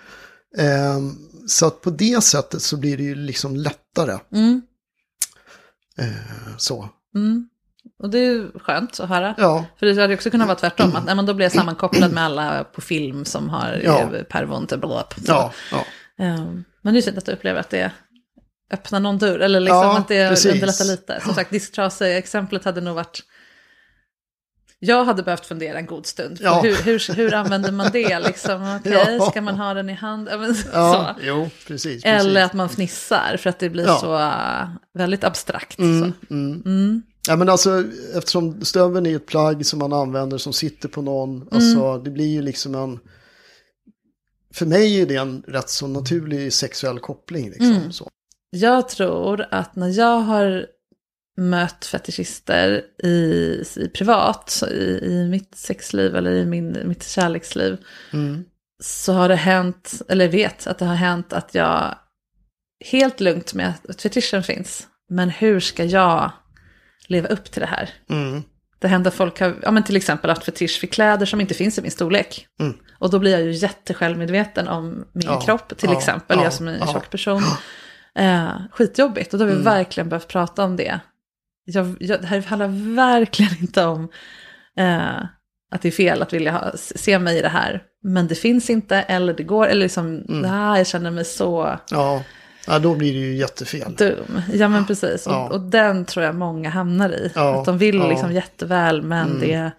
Ehm, 0.62 1.10
så 1.46 1.66
att 1.66 1.80
på 1.80 1.90
det 1.90 2.24
sättet 2.24 2.62
så 2.62 2.76
blir 2.76 2.96
det 2.96 3.02
ju 3.02 3.14
liksom 3.14 3.56
lättare. 3.56 4.12
Eh, 5.98 6.56
så. 6.58 6.88
Mm. 7.14 7.48
Och 8.02 8.10
det 8.10 8.18
är 8.18 8.22
ju 8.32 8.50
skönt 8.58 9.00
att 9.00 9.08
höra. 9.08 9.34
Ja. 9.38 9.64
För 9.78 9.86
det 9.86 10.00
hade 10.02 10.14
också 10.14 10.30
kunnat 10.30 10.46
vara 10.46 10.58
tvärtom. 10.58 10.96
Att 10.96 11.04
nej, 11.04 11.14
men 11.14 11.26
då 11.26 11.34
blir 11.34 11.44
jag 11.46 11.52
sammankopplad 11.52 12.12
med 12.12 12.24
alla 12.24 12.64
på 12.64 12.80
film 12.80 13.24
som 13.24 13.48
har 13.48 13.80
Ja. 13.84 14.10
ja. 14.12 14.18
pervon 14.30 14.66
till 14.66 14.78
blop. 14.78 15.14
Ja, 15.26 15.52
ja. 15.72 15.84
Um, 16.26 16.64
men 16.84 16.94
det 16.94 17.00
är 17.00 17.02
synd 17.02 17.18
att 17.18 17.26
du 17.26 17.32
upplever 17.32 17.60
att 17.60 17.70
det 17.70 17.92
öppnar 18.70 19.00
någon 19.00 19.18
dörr. 19.18 19.38
Eller 19.38 19.60
liksom 19.60 19.76
Ja, 19.78 19.98
att 19.98 20.08
det 20.08 20.28
precis. 20.28 20.52
underlättar 20.52 20.84
lite. 20.84 21.20
Som 21.24 21.34
sagt, 21.34 21.50
disktrase-exemplet 21.50 22.64
hade 22.64 22.80
nog 22.80 22.94
varit... 22.94 23.22
Jag 24.78 25.04
hade 25.04 25.22
behövt 25.22 25.46
fundera 25.46 25.78
en 25.78 25.86
god 25.86 26.06
stund 26.06 26.38
på 26.38 26.44
Ja. 26.44 26.60
hur, 26.62 26.76
hur, 26.76 27.14
hur 27.14 27.34
använder 27.34 27.72
man 27.72 27.90
det? 27.92 28.18
Liksom, 28.18 28.76
Okej, 28.80 29.16
Ja. 29.18 29.30
ska 29.30 29.40
man 29.42 29.54
ha 29.56 29.74
den 29.74 29.90
i 29.90 29.92
hand? 29.92 30.24
Men, 30.38 30.54
ja 30.72 31.14
så. 31.16 31.20
jo, 31.26 31.42
precis. 31.66 31.66
precis. 31.66 32.04
Eller 32.04 32.42
att 32.44 32.52
man 32.52 32.68
fnissar 32.68 33.36
för 33.36 33.50
att 33.50 33.58
det 33.58 33.70
blir 33.70 33.86
så 33.86 34.14
uh, 34.18 34.68
väldigt 34.94 35.24
abstrakt. 35.24 35.78
Mm, 35.78 36.12
Så. 36.28 36.34
mm. 36.34 36.62
Mm. 36.66 37.02
Ja, 37.28 37.36
men 37.36 37.48
alltså, 37.48 37.84
eftersom 38.14 38.64
stöveln 38.64 39.06
är 39.06 39.16
ett 39.16 39.26
plagg 39.26 39.66
som 39.66 39.78
man 39.78 39.92
använder 39.92 40.38
som 40.38 40.52
sitter 40.52 40.88
på 40.88 41.02
någon, 41.02 41.48
alltså, 41.50 41.98
det 41.98 42.10
blir 42.10 42.28
ju 42.32 42.42
liksom 42.42 42.74
en... 42.74 42.98
För 44.54 44.66
mig 44.66 45.00
är 45.00 45.06
det 45.06 45.16
en 45.16 45.42
rätt 45.48 45.68
så 45.70 45.86
naturlig 45.86 46.52
sexuell 46.52 46.98
koppling. 46.98 47.50
Liksom, 47.50 47.72
Mm. 47.76 47.92
så. 47.92 48.08
Jag 48.50 48.88
tror 48.88 49.46
att 49.50 49.76
när 49.76 49.88
jag 49.88 50.20
har 50.20 50.66
mött 51.36 51.84
fetischister 51.84 52.82
i, 53.04 53.08
i 53.76 53.88
privat, 53.94 54.62
i, 54.70 54.74
i 55.02 55.28
mitt 55.30 55.54
sexliv 55.54 56.16
eller 56.16 56.30
i 56.32 56.46
min, 56.46 56.78
mitt 56.84 57.08
kärleksliv, 57.08 57.76
Mm. 58.12 58.44
så 58.82 59.12
har 59.12 59.28
det 59.28 59.36
hänt, 59.36 60.02
eller 60.08 60.28
vet 60.28 60.66
att 60.66 60.78
det 60.78 60.84
har 60.84 60.94
hänt 60.94 61.32
att 61.32 61.54
jag 61.54 61.94
helt 62.84 63.20
lugnt 63.20 63.54
med 63.54 63.72
att 63.88 64.02
fetischen 64.02 64.42
finns, 64.42 64.86
men 65.10 65.30
hur 65.30 65.60
ska 65.60 65.84
jag 65.84 66.30
leva 67.06 67.28
upp 67.28 67.44
till 67.50 67.60
det 67.60 67.66
här? 67.66 67.90
Mm. 68.10 68.42
Det 68.78 68.88
händer 68.88 69.08
att 69.10 69.14
folk 69.14 69.40
har, 69.40 69.54
ja 69.62 69.70
men 69.70 69.84
till 69.84 69.96
exempel 69.96 70.30
haft 70.30 70.44
fetisch 70.44 70.80
för 70.80 70.86
kläder 70.86 71.26
som 71.26 71.40
inte 71.40 71.54
finns 71.54 71.78
i 71.78 71.82
min 71.82 71.90
storlek. 71.90 72.46
Mm. 72.60 72.76
Och 73.04 73.10
då 73.10 73.18
blir 73.18 73.32
jag 73.32 73.42
ju 73.42 73.50
jättesjälvmedveten 73.52 74.68
om 74.68 75.04
min 75.12 75.26
Ja, 75.26 75.40
kropp, 75.40 75.76
till 75.76 75.90
ja, 75.92 75.98
exempel, 75.98 76.38
ja, 76.38 76.44
jag 76.44 76.52
som 76.52 76.68
är 76.68 76.72
en 76.72 76.86
tjock 76.86 77.10
person. 77.10 77.42
Eh, 78.14 78.48
skitjobbigt, 78.72 79.32
och 79.32 79.38
då 79.38 79.44
har 79.44 79.46
vi 79.48 79.52
Mm. 79.52 79.64
verkligen 79.64 80.08
behövt 80.08 80.28
prata 80.28 80.64
om 80.64 80.76
det. 80.76 81.00
Jag, 81.64 81.96
jag, 82.00 82.20
det 82.20 82.26
här 82.26 82.40
handlar 82.42 82.94
verkligen 82.94 83.56
inte 83.60 83.84
om 83.84 84.08
eh, 84.78 85.22
att 85.72 85.82
det 85.82 85.88
är 85.88 85.92
fel 85.92 86.22
att 86.22 86.32
vilja 86.32 86.52
ha, 86.52 86.72
se 86.76 87.18
mig 87.18 87.38
i 87.38 87.42
det 87.42 87.48
här. 87.48 87.82
Men 88.02 88.26
det 88.28 88.34
finns 88.34 88.70
inte, 88.70 88.96
eller 88.96 89.34
det 89.34 89.42
går, 89.42 89.66
eller 89.66 89.82
liksom, 89.82 90.06
Mm. 90.06 90.38
nej, 90.40 90.78
jag 90.78 90.86
känner 90.86 91.10
mig 91.10 91.24
så 91.24 91.78
Ja. 91.90 92.22
ja, 92.66 92.78
då 92.78 92.94
blir 92.94 93.12
det 93.12 93.18
ju 93.18 93.34
jättefel. 93.36 93.94
dum. 93.94 94.42
Ja 94.52 94.68
men 94.68 94.86
precis, 94.86 95.24
Ja. 95.26 95.44
och, 95.46 95.52
och 95.52 95.60
den 95.60 96.04
tror 96.04 96.24
jag 96.24 96.34
många 96.34 96.70
hamnar 96.70 97.10
i. 97.10 97.32
Ja, 97.34 97.60
Att 97.60 97.64
de 97.66 97.78
vill 97.78 97.94
ja. 97.96 98.08
liksom 98.08 98.32
jätteväl, 98.32 99.02
men 99.02 99.28
Mm. 99.28 99.40
det, 99.40 99.70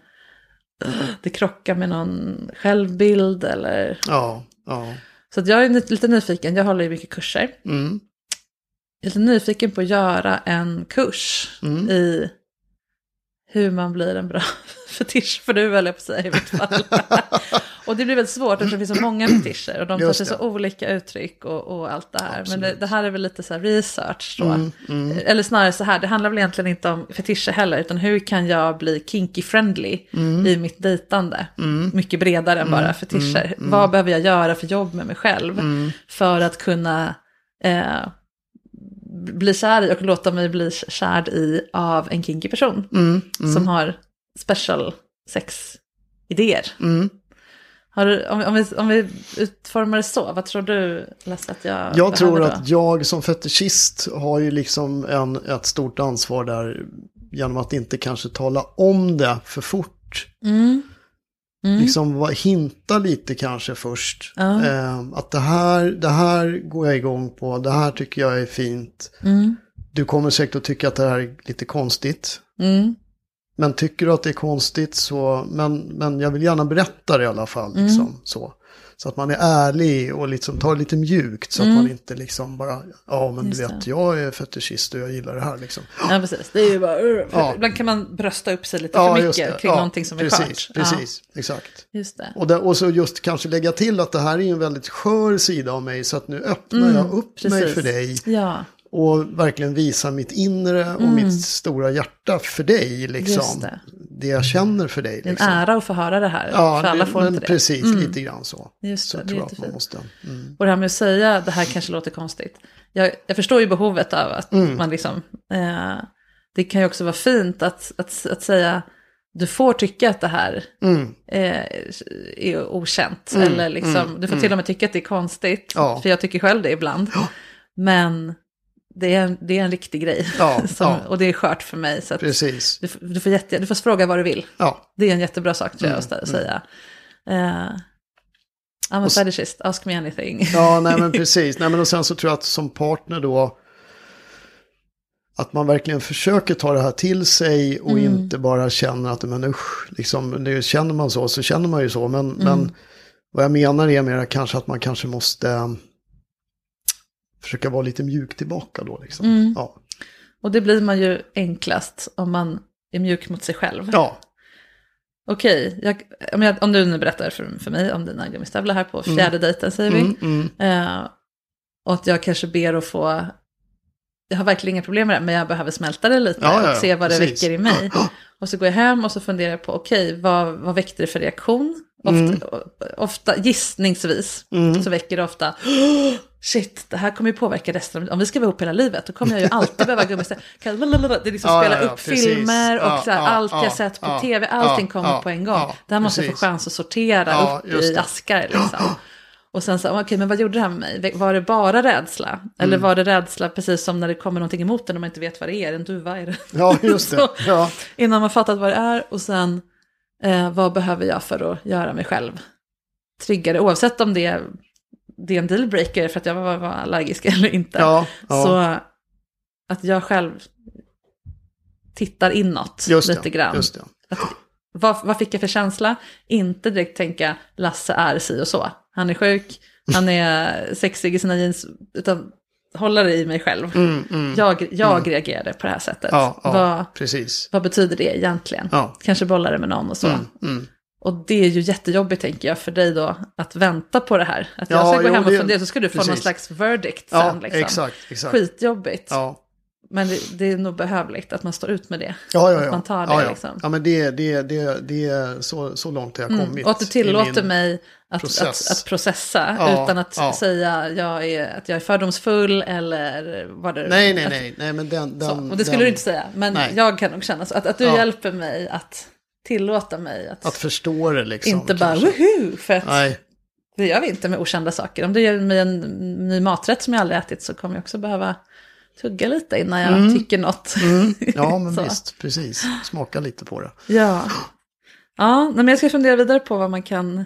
det 1.21 1.29
krockar 1.29 1.75
med 1.75 1.89
någon 1.89 2.49
självbild 2.57 3.43
eller... 3.43 3.99
Ja, 4.07 4.43
ja. 4.65 4.93
Så 5.35 5.41
jag 5.45 5.65
är 5.65 5.69
lite 5.91 6.07
nyfiken, 6.07 6.55
jag 6.55 6.63
håller 6.63 6.83
ju 6.83 6.89
mycket 6.89 7.09
kurser. 7.09 7.51
Mm. 7.65 7.99
Jag 8.99 9.05
är 9.07 9.09
lite 9.09 9.19
nyfiken 9.19 9.71
på 9.71 9.81
att 9.81 9.87
göra 9.87 10.37
en 10.37 10.85
kurs 10.85 11.49
Mm. 11.63 11.89
i 11.89 12.29
hur 13.47 13.71
man 13.71 13.93
blir 13.93 14.15
en 14.15 14.27
bra 14.27 14.41
fetischfru, 14.89 15.77
eller 15.77 15.91
på 15.91 15.95
att 15.97 16.01
säga 16.01 16.19
i 16.27 16.31
mitt 16.31 16.49
fall. 16.49 16.83
och 17.85 17.95
det 17.97 18.05
blir 18.05 18.15
väldigt 18.15 18.33
svårt 18.33 18.53
eftersom 18.53 18.79
det 18.79 18.85
finns 18.85 18.97
så 18.99 19.03
många 19.05 19.27
fetischer 19.43 19.81
och 19.81 19.87
de 19.87 19.99
tar 19.99 20.13
sig 20.13 20.25
så 20.25 20.37
olika 20.37 20.89
uttryck 20.93 21.45
och, 21.45 21.63
och 21.79 21.91
allt 21.93 22.11
det 22.11 22.23
här. 22.23 22.29
Men 22.49 22.59
det, 22.61 22.67
Absolut. 22.67 22.79
det 22.79 22.87
här 22.87 23.03
är 23.03 23.09
väl 23.09 23.21
lite 23.21 23.43
så 23.43 23.53
research 23.57 24.35
då. 24.39 24.45
Mm, 24.45 24.71
mm. 24.89 25.17
Eller 25.25 25.43
snarare 25.43 25.71
så 25.71 25.83
här, 25.83 25.99
det 25.99 26.07
handlar 26.07 26.29
väl 26.29 26.37
egentligen 26.37 26.67
inte 26.69 26.89
om 26.89 27.07
fetischer 27.09 27.51
heller, 27.51 27.77
utan 27.77 27.97
hur 27.97 28.19
kan 28.19 28.47
jag 28.47 28.77
bli 28.77 29.03
kinky 29.07 29.41
friendly 29.41 29.99
Mm. 30.13 30.47
i 30.47 30.57
mitt 30.57 30.81
dejtande? 30.83 31.47
Mycket 31.93 32.19
bredare 32.19 32.61
än 32.61 32.71
bara 32.71 32.93
fetischer. 32.93 33.53
mm, 33.57 33.69
Vad 33.69 33.89
behöver 33.91 34.11
jag 34.11 34.21
göra 34.21 34.55
för 34.55 34.67
jobb 34.67 34.93
med 34.93 35.05
mig 35.05 35.15
själv 35.15 35.59
Mm. 35.59 35.91
för 36.07 36.41
att 36.41 36.57
kunna 36.57 37.15
eh, 37.63 38.07
bli 39.33 39.53
kär 39.53 39.81
i 39.81 39.93
och 39.93 40.01
låta 40.01 40.31
mig 40.31 40.49
bli 40.49 40.71
kär 40.71 41.29
i 41.29 41.61
av 41.73 42.07
en 42.11 42.23
kinky 42.23 42.47
person 42.49 42.87
Mm. 42.91 43.21
Mm. 43.39 43.53
som 43.53 43.67
har 43.67 43.93
special 44.39 44.93
sex-idéer. 45.29 46.65
Mm. 46.79 47.09
Du, 47.95 48.27
om, 48.27 48.41
om, 48.41 48.53
vi, 48.53 48.65
om 48.77 48.87
vi 48.87 49.07
utformar 49.37 49.97
det 49.97 50.03
så, 50.03 50.33
vad 50.33 50.45
tror 50.45 50.61
du 50.61 51.09
Lasse 51.23 51.51
att 51.51 51.65
jag 51.65 51.97
Jag 51.97 52.15
tror 52.15 52.39
då? 52.39 52.45
att 52.45 52.69
jag 52.69 53.05
som 53.05 53.21
fetischist 53.21 54.07
har 54.11 54.39
ju 54.39 54.51
liksom 54.51 55.05
en, 55.05 55.35
ett 55.35 55.65
stort 55.65 55.99
ansvar 55.99 56.45
där 56.45 56.85
genom 57.31 57.57
att 57.57 57.73
inte 57.73 57.97
kanske 57.97 58.29
tala 58.29 58.61
om 58.77 59.17
det 59.17 59.37
för 59.45 59.61
fort. 59.61 60.27
Mm. 60.45 60.81
Mm. 61.65 61.79
Liksom 61.79 62.29
hinta 62.35 62.97
lite 62.97 63.35
kanske 63.35 63.75
först. 63.75 64.33
Ja. 64.35 64.65
Eh, 64.65 64.99
att 65.13 65.31
det 65.31 65.39
här, 65.39 65.85
det 65.85 66.09
här 66.09 66.69
går 66.69 66.87
jag 66.87 66.95
igång 66.95 67.29
på, 67.29 67.57
det 67.57 67.71
här 67.71 67.91
tycker 67.91 68.21
jag 68.21 68.41
är 68.41 68.45
fint. 68.45 69.11
Mm. 69.21 69.55
Du 69.91 70.05
kommer 70.05 70.29
säkert 70.29 70.55
att 70.55 70.63
tycka 70.63 70.87
att 70.87 70.95
det 70.95 71.09
här 71.09 71.19
är 71.19 71.35
lite 71.45 71.65
konstigt. 71.65 72.41
Mm. 72.59 72.95
Men 73.55 73.73
tycker 73.73 74.05
du 74.05 74.11
att 74.13 74.23
det 74.23 74.29
är 74.29 74.33
konstigt 74.33 74.95
så, 74.95 75.45
men, 75.51 75.77
men 75.77 76.19
jag 76.19 76.31
vill 76.31 76.43
gärna 76.43 76.65
berätta 76.65 77.17
det 77.17 77.23
i 77.23 77.27
alla 77.27 77.45
fall. 77.45 77.71
Mm. 77.71 77.85
Liksom, 77.85 78.19
så. 78.23 78.53
så 78.97 79.09
att 79.09 79.17
man 79.17 79.31
är 79.31 79.37
ärlig 79.39 80.15
och 80.15 80.27
liksom 80.27 80.59
tar 80.59 80.73
det 80.73 80.79
lite 80.79 80.95
mjukt 80.95 81.51
så 81.51 81.61
att 81.61 81.65
Mm. 81.65 81.77
man 81.77 81.91
inte 81.91 82.15
liksom 82.15 82.57
bara, 82.57 82.81
ja 83.07 83.31
men 83.31 83.45
Just 83.47 83.59
du 83.61 83.67
det. 83.67 83.73
vet, 83.73 83.87
jag 83.87 84.19
är 84.19 84.31
fetischist 84.31 84.93
och 84.93 84.99
jag 84.99 85.11
gillar 85.11 85.35
det 85.35 85.41
här 85.41 85.57
liksom. 85.57 85.83
Ja, 86.09 86.19
precis. 86.19 86.49
Det 86.53 86.59
är 86.61 86.71
ju 86.71 86.79
bara... 86.79 87.01
uh, 87.01 87.23
Ja. 87.31 87.53
Ibland 87.55 87.75
kan 87.75 87.85
man 87.85 88.15
brösta 88.15 88.53
upp 88.53 88.65
sig 88.65 88.79
lite 88.79 88.97
Ja, 88.97 89.15
för 89.15 89.23
mycket 89.23 89.35
det. 89.53 89.57
kring 89.61 89.69
Ja, 89.71 89.75
någonting 89.75 90.05
som 90.05 90.19
är 90.19 90.23
precis, 90.23 90.67
skört. 90.67 90.75
Precis, 90.75 91.21
exakt. 91.35 91.85
Ja, 91.91 91.97
just 91.97 92.17
det. 92.17 92.33
Och, 92.35 92.47
det, 92.47 92.55
och 92.57 92.77
så 92.77 92.89
just 92.89 93.21
kanske 93.21 93.49
lägga 93.49 93.71
till 93.71 93.99
att 93.99 94.11
det 94.11 94.19
här 94.19 94.39
är 94.39 94.51
en 94.51 94.59
väldigt 94.59 94.89
skör 94.89 95.37
sida 95.37 95.71
av 95.71 95.83
mig 95.83 96.03
så 96.03 96.17
att 96.17 96.27
nu 96.27 96.43
öppnar 96.43 96.93
jag 96.93 97.13
upp 97.13 97.43
mig 97.43 97.51
Mm, 97.51 97.59
precis. 97.59 97.73
för 97.75 97.81
dig. 97.81 98.17
Ja, 98.35 98.65
Och 98.97 99.39
verkligen 99.39 99.73
visar 99.73 100.11
mitt 100.11 100.31
inre 100.31 100.93
och 100.95 101.01
Mm. 101.01 101.15
mitt 101.15 101.41
stora 101.41 101.91
hjärta 101.91 102.39
för 102.39 102.63
dig. 102.63 103.07
Liksom. 103.07 103.59
Det. 103.59 103.79
det 104.19 104.27
jag 104.27 104.45
känner 104.45 104.87
för 104.87 105.01
dig. 105.01 105.21
det 105.23 105.27
är 105.27 105.29
en 105.29 105.33
Liksom. 105.33 105.47
ära 105.49 105.75
att 105.77 105.83
få 105.83 105.93
höra 105.93 106.19
det 106.19 106.27
här. 106.27 106.49
Ja, 106.53 106.81
för 106.81 106.87
alla 106.89 107.05
det- 107.05 107.11
får 107.11 107.19
men 107.19 107.27
inte 107.27 107.39
det. 107.39 107.47
precis, 107.47 107.83
Mm. 107.83 107.99
lite 107.99 108.21
grann 108.21 108.43
så. 108.45 108.71
Just 108.83 109.09
så 109.09 109.17
det, 109.17 109.23
det 109.23 109.27
är 109.27 109.29
tror 109.29 109.39
jag 109.39 109.51
att 109.51 109.57
man 109.59 109.71
måste. 109.71 109.97
Mm. 110.23 110.55
Och 110.59 110.65
det 110.65 110.71
här 110.71 110.77
med 110.77 110.85
att 110.85 110.91
säga, 110.91 111.41
det 111.41 111.51
här 111.51 111.65
kanske 111.65 111.91
låter 111.91 112.11
konstigt. 112.11 112.55
Jag, 112.93 113.11
jag 113.27 113.35
förstår 113.35 113.59
ju 113.61 113.67
behovet 113.67 114.13
av 114.13 114.31
att 114.31 114.53
Mm. 114.53 114.77
man 114.77 114.89
liksom... 114.89 115.21
Eh, 115.53 115.95
det 116.55 116.63
kan 116.63 116.81
ju 116.81 116.87
också 116.87 117.03
vara 117.03 117.13
fint 117.13 117.61
att, 117.63 117.91
att, 117.97 118.25
att 118.31 118.41
säga, 118.41 118.81
du 119.33 119.47
får 119.47 119.73
tycka 119.73 120.09
att 120.09 120.21
det 120.21 120.27
här 120.27 120.63
Mm. 120.83 121.15
eh, 121.31 121.65
är 122.37 122.65
okänt. 122.67 123.33
Mm, 123.35 123.47
Eller 123.47 123.69
liksom, 123.69 123.95
mm, 123.95 124.21
du 124.21 124.27
får 124.27 124.37
till 124.37 124.51
och 124.51 124.57
med 124.57 124.65
tycka 124.65 124.85
att 124.85 124.93
det 124.93 124.99
är 124.99 125.03
konstigt. 125.03 125.71
Ja. 125.75 125.99
För 126.01 126.09
jag 126.09 126.21
tycker 126.21 126.39
själv 126.39 126.61
det 126.61 126.71
ibland. 126.71 127.09
Men 127.77 128.33
det 128.95 129.13
är, 129.15 129.21
en- 129.23 129.37
det 129.41 129.59
är 129.59 129.63
en 129.63 129.71
riktig 129.71 130.01
grej. 130.01 130.27
Ja, 130.39 130.61
Som, 130.67 130.87
ja. 130.87 130.99
Och 131.07 131.17
det 131.17 131.25
är 131.25 131.33
skört 131.33 131.63
för 131.63 131.77
mig. 131.77 132.01
Så 132.01 132.17
Precis. 132.17 132.77
du, 132.81 132.87
får- 132.87 132.99
du, 133.05 133.19
får 133.19 133.31
jätte, 133.31 133.59
du 133.59 133.65
får 133.65 133.75
fråga 133.75 134.05
vad 134.05 134.19
du 134.19 134.23
vill. 134.23 134.45
Ja. 134.57 134.93
Det 134.97 135.09
är 135.09 135.13
en 135.13 135.19
jättebra 135.19 135.53
sak 135.53 135.77
tror 135.77 135.91
jag 135.91 136.03
Mm, 136.03 136.17
att 136.19 136.23
stä- 136.23 136.31
säga. 136.31 136.61
Eh, 137.29 137.71
I'm 138.91 139.05
a 139.05 139.09
fetishist, 139.09 139.61
ask 139.61 139.85
me 139.85 139.95
anything. 139.97 140.47
Ja, 140.53 140.79
nej 140.79 140.97
men 140.99 141.11
precis. 141.19 141.59
Nej, 141.59 141.69
men 141.69 141.79
och 141.79 141.87
sen 141.87 142.03
så 142.03 142.15
tror 142.15 142.29
jag 142.29 142.37
att 142.37 142.43
som 142.43 142.69
partner 142.69 143.19
då, 143.19 143.57
att 145.37 145.53
man 145.53 145.67
verkligen 145.67 146.01
försöker 146.01 146.53
ta 146.53 146.73
det 146.73 146.81
här 146.81 146.91
till 146.91 147.25
sig 147.25 147.79
och 147.79 147.91
Mm. 147.91 148.03
inte 148.15 148.37
bara 148.37 148.69
känner 148.69 149.09
att, 149.09 149.23
men 149.23 149.43
usch, 149.43 149.87
liksom, 149.97 150.43
det 150.43 150.61
känner 150.65 150.93
man 150.93 151.09
så, 151.11 151.27
så 151.27 151.41
känner 151.41 151.67
man 151.69 151.81
ju 151.81 151.89
så. 151.89 152.07
Men, 152.07 152.31
Mm. 152.31 152.37
men 152.45 152.71
vad 153.31 153.43
jag 153.43 153.51
menar 153.51 153.89
är 153.89 154.01
mer 154.01 154.25
kanske 154.25 154.57
att 154.57 154.67
man 154.67 154.79
kanske 154.79 155.07
måste 155.07 155.75
försöka 157.45 157.69
vara 157.69 157.81
lite 157.81 158.03
mjuk 158.03 158.35
tillbaka 158.37 158.83
då. 158.83 158.99
Liksom. 159.03 159.25
Mm. 159.25 159.53
Ja. 159.55 159.75
Och 160.43 160.51
det 160.51 160.61
blir 160.61 160.81
man 160.81 160.99
ju 160.99 161.21
enklast 161.35 162.13
om 162.17 162.31
man 162.31 162.59
är 162.91 162.99
mjuk 162.99 163.29
mot 163.29 163.43
sig 163.43 163.55
själv. 163.55 163.89
ja, 163.93 164.19
Okej, 165.31 165.79
jag, 165.81 166.01
om, 166.33 166.41
jag, 166.41 166.55
om 166.63 166.71
du 166.71 166.85
nu 166.85 166.97
berättar 166.97 167.29
för, 167.29 167.59
för 167.59 167.71
mig 167.71 167.93
om 167.93 168.05
dina 168.05 168.27
gummistövlar 168.29 168.75
här 168.75 168.83
på 168.83 169.03
fjärde 169.03 169.37
dejten 169.37 169.71
säger 169.71 169.91
vi. 169.91 169.99
mm, 169.99 170.15
mm, 170.21 170.49
Eh, 170.59 171.07
och 171.85 171.93
att 171.93 172.07
jag 172.07 172.23
kanske 172.23 172.47
ber 172.47 172.73
att 172.73 172.85
få, 172.85 173.25
jag 174.27 174.37
har 174.37 174.43
verkligen 174.45 174.75
inga 174.75 174.81
problem 174.83 175.07
med 175.07 175.21
det, 175.21 175.25
men 175.25 175.35
jag 175.35 175.47
behöver 175.47 175.71
smälta 175.71 176.09
det 176.09 176.19
lite 176.19 176.39
Ja, 176.43 176.63
ja, 176.63 176.71
och 176.71 176.77
se 176.77 176.95
vad 176.95 177.11
det 177.11 177.17
precis. 177.19 177.43
väcker 177.43 177.53
i 177.53 177.57
mig. 177.57 177.91
Och 178.41 178.49
så 178.49 178.57
går 178.57 178.65
jag 178.67 178.73
hem 178.73 179.05
och 179.05 179.11
så 179.11 179.19
funderar 179.19 179.49
jag 179.51 179.63
på, 179.63 179.73
okej, 179.73 180.21
vad, 180.21 180.53
vad 180.53 180.75
väckte 180.75 181.03
det 181.03 181.07
för 181.07 181.19
reaktion? 181.19 181.83
Ofta, 182.03 182.47
ofta 182.97 183.37
gissningsvis, 183.37 184.45
Mm. 184.51 184.83
så 184.83 184.89
väcker 184.89 185.17
det 185.17 185.23
ofta, 185.23 185.55
shit, 186.45 186.85
det 186.89 186.97
här 186.97 187.11
kommer 187.11 187.29
ju 187.29 187.35
påverka 187.37 187.73
resten 187.73 188.03
av 188.03 188.09
Om 188.09 188.19
vi 188.19 188.25
ska 188.25 188.39
vara 188.39 188.49
ihop 188.49 188.61
hela 188.61 188.71
livet, 188.71 189.05
då 189.05 189.13
kommer 189.13 189.31
jag 189.31 189.41
ju 189.41 189.47
alltid 189.51 189.85
behöva 189.87 190.03
gummistövlar. 190.05 190.43
Det 191.23 191.29
är 191.29 191.31
liksom 191.31 191.51
Ja, 191.51 191.61
spela 191.61 191.81
ja, 191.81 191.87
upp 191.89 191.95
precis. 192.05 192.25
filmer 192.25 192.79
och 192.79 192.85
Ja, 192.87 193.01
så 193.05 193.11
här, 193.11 193.27
allt 193.27 193.51
ja, 193.51 193.63
jag 193.63 193.73
sett 193.73 194.01
på 194.01 194.19
tv, 194.19 194.47
allting 194.47 194.87
kommer 194.87 195.21
på 195.21 195.29
en 195.29 195.43
gång. 195.43 195.71
det 195.87 195.93
här 195.95 195.99
måste 196.01 196.21
jag 196.21 196.31
få 196.31 196.37
chans 196.37 196.67
att 196.67 196.73
sortera 196.73 197.57
upp 197.57 197.65
i 197.67 197.97
askar 197.97 198.41
liksom. 198.41 198.95
Och 199.53 199.63
sen 199.63 199.79
så, 199.79 199.99
okej, 200.01 200.17
men 200.17 200.27
vad 200.27 200.39
gjorde 200.39 200.53
det 200.53 200.59
här 200.61 200.69
med 200.69 201.01
mig? 201.01 201.11
Var 201.15 201.33
det 201.33 201.41
bara 201.41 201.83
rädsla? 201.83 202.39
Eller 202.59 202.77
Mm. 202.77 202.81
var 202.81 202.95
det 202.95 203.03
rädsla 203.03 203.49
precis 203.49 203.83
som 203.83 203.99
när 203.99 204.07
det 204.07 204.13
kommer 204.15 204.39
någonting 204.39 204.61
emot 204.61 204.89
en 204.89 204.95
och 204.95 204.99
man 205.01 205.07
inte 205.09 205.19
vet 205.19 205.39
vad 205.39 205.49
det 205.49 205.55
är? 205.55 205.69
Är 205.71 205.75
en 205.75 205.83
duva? 205.83 206.17
Är 206.19 206.25
det... 206.25 206.35
Ja, 206.51 206.77
just 206.81 207.11
det. 207.11 207.17
Så. 207.45 207.67
Innan 207.95 208.21
man 208.21 208.29
fattat 208.29 208.57
vad 208.57 208.71
det 208.71 208.75
är 208.75 209.03
och 209.09 209.21
sen 209.21 209.61
eh, 210.23 210.49
vad 210.51 210.73
behöver 210.73 211.05
jag 211.05 211.23
för 211.23 211.51
att 211.51 211.65
göra 211.65 211.93
mig 211.93 212.05
själv 212.05 212.31
tryggare? 213.25 213.59
Oavsett 213.59 214.01
om 214.01 214.13
det, 214.13 214.39
det 215.17 215.35
är 215.35 215.39
en 215.39 215.47
dealbreaker 215.47 216.07
för 216.07 216.19
att 216.19 216.25
jag 216.25 216.35
var, 216.35 216.57
var 216.57 216.69
allergisk 216.69 217.25
eller 217.33 217.55
inte. 217.55 217.79
Ja, 217.79 218.07
ja. 218.29 218.43
Så 218.43 218.57
att 219.73 219.83
jag 219.83 220.03
själv 220.03 220.31
tittar 221.95 222.31
inåt 222.31 222.85
Just 222.89 223.07
det, 223.07 223.13
lite 223.13 223.29
grann. 223.29 223.55
just 223.55 223.73
det. 223.73 223.81
Att, 224.09 224.19
vad, 224.71 224.97
vad 225.03 225.17
fick 225.17 225.33
jag 225.33 225.41
för 225.41 225.47
känsla? 225.47 225.95
Inte 226.27 226.69
direkt 226.69 226.97
tänka 226.97 227.37
Lasse 227.57 227.93
är 227.93 228.19
si 228.19 228.41
och 228.41 228.47
så. 228.47 228.71
Han 228.91 229.09
är 229.09 229.13
sjuk, 229.13 229.59
han 229.93 230.09
är 230.09 230.73
sexig 230.73 231.15
i 231.15 231.19
sina 231.19 231.37
jeans. 231.37 231.65
Utan 231.93 232.31
hålla 232.73 233.03
det 233.03 233.15
i 233.15 233.25
mig 233.25 233.39
själv. 233.39 233.75
Mm, 233.75 234.03
mm, 234.11 234.33
jag 234.37 234.67
jag 234.71 234.91
mm. 234.91 235.03
reagerade 235.03 235.53
på 235.53 235.67
det 235.67 235.73
här 235.73 235.79
sättet. 235.79 236.09
Ja, 236.11 236.41
ja, 236.43 236.51
vad, 236.51 236.85
vad 237.51 237.63
betyder 237.63 237.95
det 237.95 238.17
egentligen? 238.17 238.69
Ja. 238.71 238.95
Kanske 239.03 239.25
bolla 239.25 239.51
det 239.51 239.57
med 239.57 239.69
någon 239.69 239.89
och 239.89 239.97
så. 239.97 240.07
Mm, 241.05 241.13
mm. 241.13 241.19
Och 241.21 241.25
det 241.27 241.43
är 241.45 241.47
ju 241.49 241.61
jättejobbigt 241.61 242.21
tänker 242.21 242.47
jag 242.47 242.57
för 242.57 242.71
dig 242.71 242.91
då 242.93 243.15
att 243.37 243.55
vänta 243.55 243.99
på 243.99 244.17
det 244.17 244.23
här. 244.25 244.49
Att 244.57 244.69
jag 244.69 244.79
Ja, 244.79 244.93
ska 244.93 245.01
gå 245.01 245.07
jo, 245.07 245.13
hem 245.13 245.23
och 245.25 245.31
det- 245.31 245.37
fundera 245.37 245.59
så 245.59 245.65
ska 245.65 245.79
du 245.79 245.89
få 245.89 246.03
någon 246.03 246.17
slags 246.17 246.51
verdict 246.51 247.07
Ja, 247.11 247.29
sen. 247.31 247.39
Liksom. 247.39 247.59
exakt, 247.61 247.95
exakt. 248.09 248.31
Skitjobbigt. 248.31 249.07
Ja. 249.09 249.41
Men 249.89 250.07
det, 250.07 250.37
det 250.37 250.51
är 250.51 250.57
nog 250.57 250.75
behövligt 250.75 251.33
att 251.33 251.43
man 251.43 251.53
står 251.53 251.69
ut 251.69 251.89
med 251.89 251.99
det. 251.99 252.15
Ja, 252.33 252.51
ja, 252.51 252.57
Att 252.57 252.65
ja. 252.65 252.71
man 252.71 252.83
tar 252.83 253.07
det 253.07 253.13
ja, 253.13 253.23
ja. 253.23 253.29
liksom. 253.29 253.59
ja 253.63 253.69
men 253.69 253.83
det, 253.83 254.11
det, 254.11 254.41
det, 254.41 254.87
det 254.87 255.05
är 255.05 255.41
så, 255.41 255.77
så 255.77 255.91
långt 255.91 256.17
har 256.17 256.23
jag 256.23 256.31
Mm. 256.31 256.45
kommit. 256.45 256.65
Och 256.65 256.71
att 256.71 256.79
du 256.79 256.85
tillåter 256.85 257.43
mig 257.43 257.81
att, 258.09 258.21
process. 258.21 258.71
att, 258.71 258.77
att 258.77 258.85
processa 258.85 259.55
Ja, 259.59 259.83
utan 259.83 259.97
att 259.97 260.13
ja. 260.17 260.33
säga 260.33 260.89
jag 260.89 261.25
är, 261.25 261.57
att 261.57 261.69
jag 261.69 261.75
är 261.75 261.79
fördomsfull 261.79 262.61
eller 262.67 263.45
vad 263.49 263.75
det 263.75 263.87
Nej, 263.87 264.13
nej, 264.13 264.23
att- 264.25 264.29
nej, 264.31 264.53
nej, 264.57 264.73
men 264.73 264.89
den... 264.89 265.19
Den 265.19 265.51
Och 265.51 265.57
det 265.57 265.63
skulle 265.65 265.77
den, 265.77 265.83
du 265.85 265.89
inte 265.89 266.01
säga, 266.01 266.23
men 266.35 266.53
Nej. 266.53 266.73
jag 266.75 266.97
kan 266.99 267.11
nog 267.11 267.23
känna 267.23 267.45
så. 267.45 267.55
Att, 267.55 267.65
att 267.65 267.77
du 267.77 267.83
hjälper 267.85 268.31
mig 268.31 268.67
att 268.69 269.07
tillåta 269.45 269.97
mig 269.97 270.27
att, 270.29 270.45
Att 270.45 270.55
förstå 270.57 271.11
det 271.11 271.25
liksom. 271.25 271.51
inte 271.53 271.75
bara 271.75 271.89
kanske. 271.99 272.07
woho! 272.39 272.57
För 272.57 272.73
att 272.73 272.85
Nej, 272.85 273.19
det 273.77 273.87
gör 273.87 274.01
vi 274.01 274.09
inte 274.09 274.29
med 274.29 274.39
okända 274.39 274.71
saker. 274.71 275.05
Om 275.05 275.13
du 275.13 275.21
ger 275.21 275.39
mig 275.39 275.59
en 275.59 275.79
ny 276.27 276.39
maträtt 276.39 276.81
som 276.81 276.93
jag 276.93 277.01
aldrig 277.01 277.17
ätit 277.19 277.41
så 277.41 277.53
kommer 277.53 277.75
jag 277.75 277.81
också 277.81 277.97
behöva 277.97 278.35
tugga 279.01 279.27
lite 279.27 279.57
innan 279.59 279.81
jag 279.81 279.93
Mm. 279.93 280.17
tycker 280.19 280.37
något. 280.37 280.75
mm, 280.83 281.13
ja 281.19 281.59
men 281.59 281.83
visst, 281.83 282.15
precis. 282.19 282.65
Smaka 282.83 283.19
lite 283.19 283.45
på 283.45 283.61
det. 283.61 283.71
Ja, 283.87 284.23
ja 285.17 285.51
men 285.55 285.67
jag 285.67 285.77
ska 285.77 285.89
fundera 285.89 286.15
vidare 286.15 286.39
på 286.39 286.57
vad 286.57 286.69
man 286.71 286.83
kan, 286.83 287.25